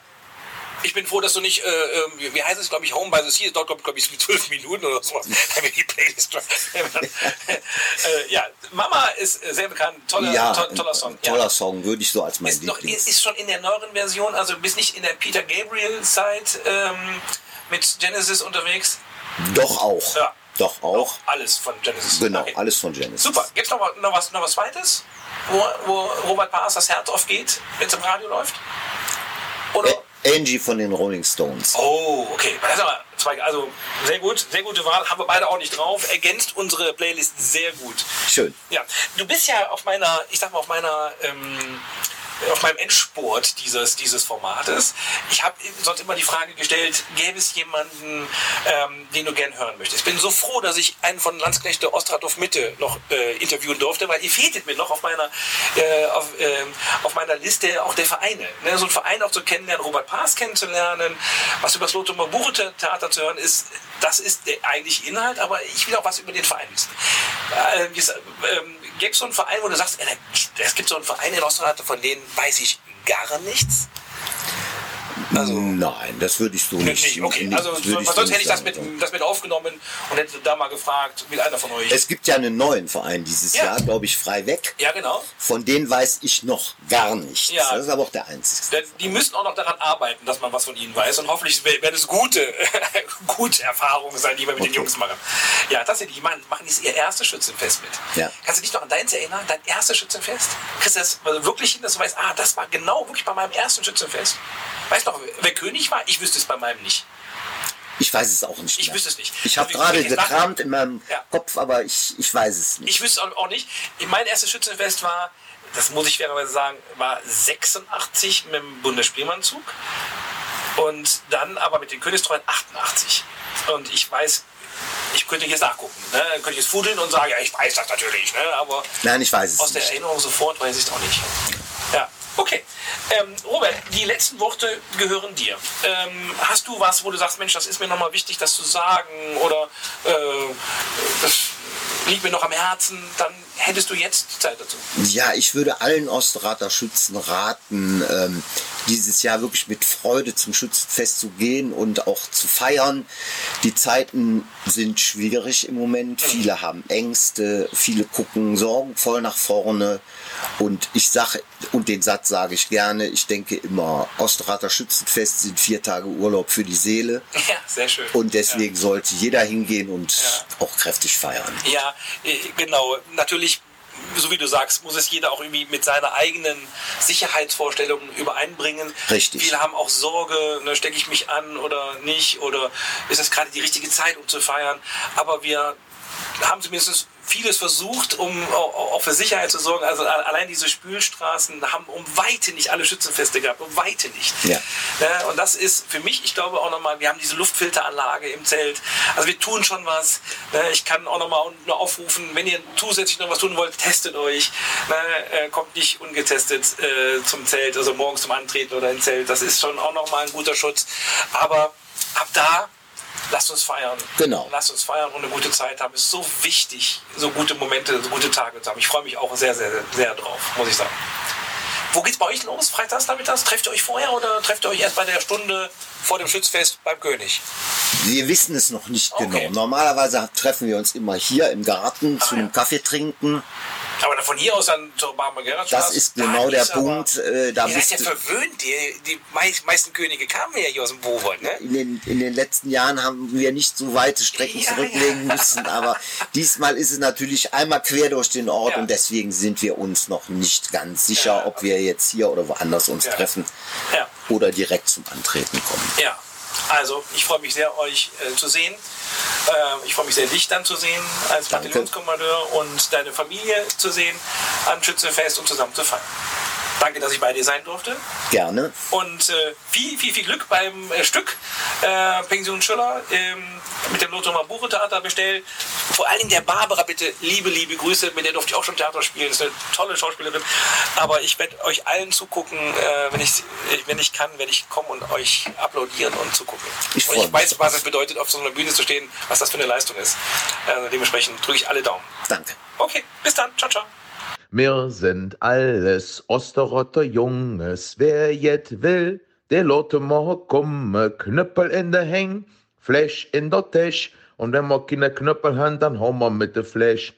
[0.82, 3.22] Ich bin froh, dass du nicht, äh, ähm, wie heißt es, glaube ich, Home by
[3.24, 6.34] the Sea, es dauert, glaube glaub ich, zwölf Minuten oder wir die Playlist
[6.74, 7.60] äh,
[8.28, 11.18] Ja, Mama ist äh, sehr bekannt, toller, ja, to toller Song.
[11.22, 13.06] toller Song, würde ich so als mein Ist, noch, Lieblings.
[13.06, 17.20] ist schon in der neueren Version, also bist nicht in der Peter Gabriel-Zeit ähm,
[17.70, 18.98] mit Genesis unterwegs.
[19.54, 20.16] Doch auch.
[20.16, 21.14] Ja, Doch, auch.
[21.26, 22.20] Alles von Genesis.
[22.20, 22.54] Genau, Okay.
[22.56, 23.22] alles von Genesis.
[23.22, 23.46] Super.
[23.54, 25.04] Gibt es noch, noch, was, noch was Zweites,
[25.50, 28.54] wo, wo Robert Paas das Herz aufgeht, wenn es im Radio läuft?
[29.74, 29.90] Oder?
[29.90, 29.98] Ä-
[30.34, 31.74] Angie von den Rolling Stones.
[31.78, 32.54] Oh, okay.
[33.16, 33.68] Zwei, also
[34.04, 35.04] sehr gut, sehr gute Wahl.
[35.08, 36.10] Haben wir beide auch nicht drauf.
[36.12, 37.96] Ergänzt unsere Playlist sehr gut.
[38.28, 38.54] Schön.
[38.70, 38.84] Ja,
[39.16, 41.80] du bist ja auf meiner, ich sag mal, auf meiner, ähm,
[42.52, 44.94] auf meinem Endspurt dieses, dieses Formates.
[45.30, 48.28] Ich habe sonst immer die Frage gestellt, gäbe es jemanden,
[48.66, 50.00] ähm, den du gern hören möchtest?
[50.00, 54.08] Ich bin so froh, dass ich einen von Landsknechte Ostradorf Mitte noch äh, interviewen durfte,
[54.08, 55.30] weil ihr fehltet mir noch auf meiner,
[55.76, 56.72] äh, auf, ähm,
[57.02, 58.48] auf meiner Liste auch der Vereine.
[58.64, 58.76] Ne?
[58.76, 61.16] So ein Verein auch zu kennenlernen, Robert Paas kennenzulernen,
[61.62, 63.66] was über das Lothar Buche Theater zu hören ist,
[64.00, 66.90] das ist der eigentliche Inhalt, aber ich will auch was über den Verein wissen.
[68.98, 69.98] Gibt es so einen Verein, wo du sagst,
[70.58, 73.88] es gibt so einen Verein in Ostradorf, von denen weiß ich gar nichts?
[75.34, 77.02] Also, Nein, das würde ich so nicht.
[77.04, 77.20] nicht.
[77.22, 79.72] Okay, also würde sonst so hätte ich das mit, das mit aufgenommen
[80.10, 81.90] und hätte da mal gefragt, will einer von euch.
[81.90, 83.64] Es gibt ja einen neuen Verein dieses Ja.
[83.64, 84.74] Jahr, glaube ich, frei weg.
[84.78, 85.22] ja, genau.
[85.38, 87.50] Von denen weiß ich noch gar nichts.
[87.50, 87.68] Ja.
[87.72, 88.84] Das ist aber auch der einzige.
[89.00, 91.18] Die müssen auch noch daran arbeiten, dass man was von ihnen weiß.
[91.18, 92.46] Und hoffentlich werden es gute,
[93.26, 94.76] gute Erfahrungen sein, die wir mit den Okay.
[94.76, 95.16] Jungs machen.
[95.70, 97.90] Ja, tatsächlich, die machen, machen jetzt ihr erstes Schützenfest mit.
[98.16, 98.30] Ja.
[98.44, 99.40] Kannst du dich noch an deins erinnern?
[99.48, 100.50] Dein erstes Schützenfest?
[100.80, 103.32] Kriegst du das also wirklich hin, dass du weißt, ah, das war genau wirklich bei
[103.34, 104.36] meinem ersten Schützenfest?
[104.88, 106.02] Weißt du noch, wer König war?
[106.06, 107.04] Ich wüsste es bei meinem nicht.
[107.98, 108.78] Ich weiß es auch nicht.
[108.78, 108.96] Ich mehr.
[108.96, 109.32] wüsste es nicht.
[109.44, 111.24] Ich habe gerade ich gekramt in meinem Ja.
[111.30, 112.90] Kopf, aber ich, ich weiß es nicht.
[112.90, 113.66] Ich wüsste auch auch nicht.
[114.08, 115.30] Mein erstes Schützenfest war,
[115.74, 119.62] das muss ich fairerweise sagen, war 86 mit dem Bundesspielmannzug.
[120.76, 123.24] Und dann aber mit den Königstreuen 88.
[123.74, 124.44] Und ich weiß,
[125.14, 125.94] ich könnte jetzt nachgucken.
[126.12, 126.18] Ne?
[126.18, 128.34] Dann könnte ich jetzt fudeln und sagen, ja, ich weiß das natürlich.
[128.34, 128.40] Ne?
[128.56, 129.92] Aber Nein, ich weiß es aus der nicht.
[129.92, 131.18] Erinnerung sofort weiß ich es auch nicht.
[131.94, 132.62] Ja, okay.
[133.10, 135.56] Ähm, Robert, die letzten Worte gehören dir.
[135.84, 138.62] Ähm, hast du was, wo du sagst, Mensch, das ist mir nochmal wichtig, das zu
[138.62, 139.68] sagen oder
[140.04, 140.54] äh,
[141.22, 141.50] das
[142.08, 144.76] liegt mir noch am Herzen, dann hättest du jetzt die Zeit dazu.
[145.12, 148.42] Ja, ich würde allen Osterrater Schützen raten, ähm,
[148.88, 153.06] dieses Jahr wirklich mit Freude zum Schützenfest zu gehen und auch zu feiern.
[153.64, 156.20] Die Zeiten sind schwierig im Moment.
[156.20, 160.00] Viele haben Ängste, viele gucken sorgenvoll nach vorne.
[160.58, 165.58] Und ich sage, und den Satz sage ich gerne, ich denke immer, Osterrater Schützenfest sind
[165.60, 167.22] vier Tage Urlaub für die Seele.
[167.48, 168.06] Ja, sehr schön.
[168.12, 170.44] Und deswegen sollte jeder hingehen und Ja.
[170.66, 171.52] auch kräftig feiern.
[171.70, 172.96] Ja, äh, genau.
[173.14, 173.60] Natürlich,
[174.16, 176.56] so wie du sagst, muss es jeder auch irgendwie mit seiner eigenen
[177.00, 178.92] Sicherheitsvorstellungen übereinbringen.
[179.10, 179.42] Richtig.
[179.42, 182.70] Viele haben auch Sorge, ne, stecke ich mich an oder nicht oder
[183.08, 184.78] ist es gerade die richtige Zeit, um zu feiern.
[185.16, 185.76] Aber wir
[186.42, 189.84] haben zumindest vieles versucht, um auch für Sicherheit zu sorgen.
[189.84, 194.34] Also allein diese Spülstraßen haben um Weite nicht alle Schützenfeste gehabt, um Weite nicht.
[194.44, 194.60] Ja.
[195.28, 198.80] Und das ist für mich, ich glaube auch nochmal, wir haben diese Luftfilteranlage im Zelt.
[199.16, 200.20] Also wir tun schon was.
[200.72, 204.50] Ich kann auch nochmal nur aufrufen, wenn ihr zusätzlich noch was tun wollt, testet euch.
[205.32, 209.28] Äh, Kommt nicht ungetestet äh, zum Zelt, also morgens zum Antreten oder ins Zelt.
[209.28, 210.86] Das ist schon auch nochmal ein guter Schutz.
[211.32, 211.72] Aber
[212.14, 212.68] ab da,
[213.30, 213.96] lasst uns feiern.
[214.18, 214.48] Genau.
[214.50, 215.94] Lasst uns feiern und eine gute Zeit haben.
[215.94, 218.78] Es ist so wichtig, so gute Momente, so gute Tage zu haben.
[218.78, 220.90] Ich freue mich auch sehr, sehr, sehr drauf, muss ich sagen.
[221.92, 222.68] Wo geht's bei euch los?
[222.68, 223.42] Freitags, nachmittags?
[223.44, 225.70] Trefft ihr euch vorher oder trefft ihr euch erst bei der Stunde
[226.02, 227.40] vor dem Schützfest beim König?
[228.04, 229.46] Wir wissen es noch nicht Okay.
[229.46, 229.60] genau.
[229.62, 232.52] Normalerweise treffen wir uns immer hier im Garten zu Ah, einem ja.
[232.52, 233.42] Kaffee trinken.
[234.02, 237.66] Aber von hier aus dann zur Barmer Gerhard Das ist genau der Punkt, äh, da
[237.66, 238.62] ja bist du- verwöhnt.
[238.62, 241.50] Die, die mei- meisten Könige kamen ja hier aus dem Bowold, ne?
[241.60, 245.34] In den, in den letzten Jahren haben wir nicht so weite Strecken Ja, zurücklegen ja.
[245.34, 245.96] müssen, aber
[246.34, 248.78] diesmal ist es natürlich einmal quer durch den Ort Ja.
[248.80, 252.46] und deswegen sind wir uns noch nicht ganz sicher, Ja, ob wir jetzt hier oder
[252.48, 253.12] woanders uns Ja.
[253.12, 253.44] treffen
[253.94, 254.08] Ja.
[254.28, 255.92] oder direkt zum Antreten kommen.
[256.02, 256.18] Ja,
[256.68, 258.74] also ich freue mich sehr, euch äh, zu sehen.
[259.48, 261.48] Äh, ich freue mich sehr, dich dann zu sehen als.
[261.48, 264.18] Bataillonskommandeur und deine Familie zu sehen
[264.66, 266.02] am Schützenfest und zusammen zu feiern.
[266.80, 267.96] Danke, dass ich bei dir sein durfte.
[268.30, 268.72] Gerne.
[268.90, 271.36] Und äh, viel, viel, viel Glück beim äh, Stück
[271.82, 273.42] äh, Pension Schüller ähm,
[273.92, 275.44] mit dem Lothar Buche Theater bestellt.
[275.92, 278.12] Vor allen Dingen der Barbara bitte liebe, liebe Grüße.
[278.14, 279.30] Mit der durfte ich auch schon Theater spielen.
[279.30, 280.42] Ist eine tolle Schauspielerin.
[280.96, 282.58] Aber ich werde euch allen zugucken.
[282.58, 283.42] Äh, wenn, ich,
[283.86, 286.66] wenn ich kann, werde ich kommen und euch applaudieren und zugucken.
[286.94, 289.50] Ich und ich weiß, was es bedeutet, auf so einer Bühne zu stehen, was das
[289.50, 290.16] für eine Leistung ist.
[290.66, 292.04] Äh, dementsprechend drücke ich alle Daumen.
[292.28, 292.54] Danke.
[292.78, 293.50] Okay, bis dann.
[293.56, 293.84] Ciao, ciao.
[294.52, 299.20] Wir sind alles Osterrotter Junges, wer jet will,
[299.50, 302.46] der lotte mal komme, Knüppel in der Häng,
[302.78, 306.64] Flash in der Tisch, und wenn wir keine Knüppel haben, dann hauen wir mit der
[306.64, 307.12] Flash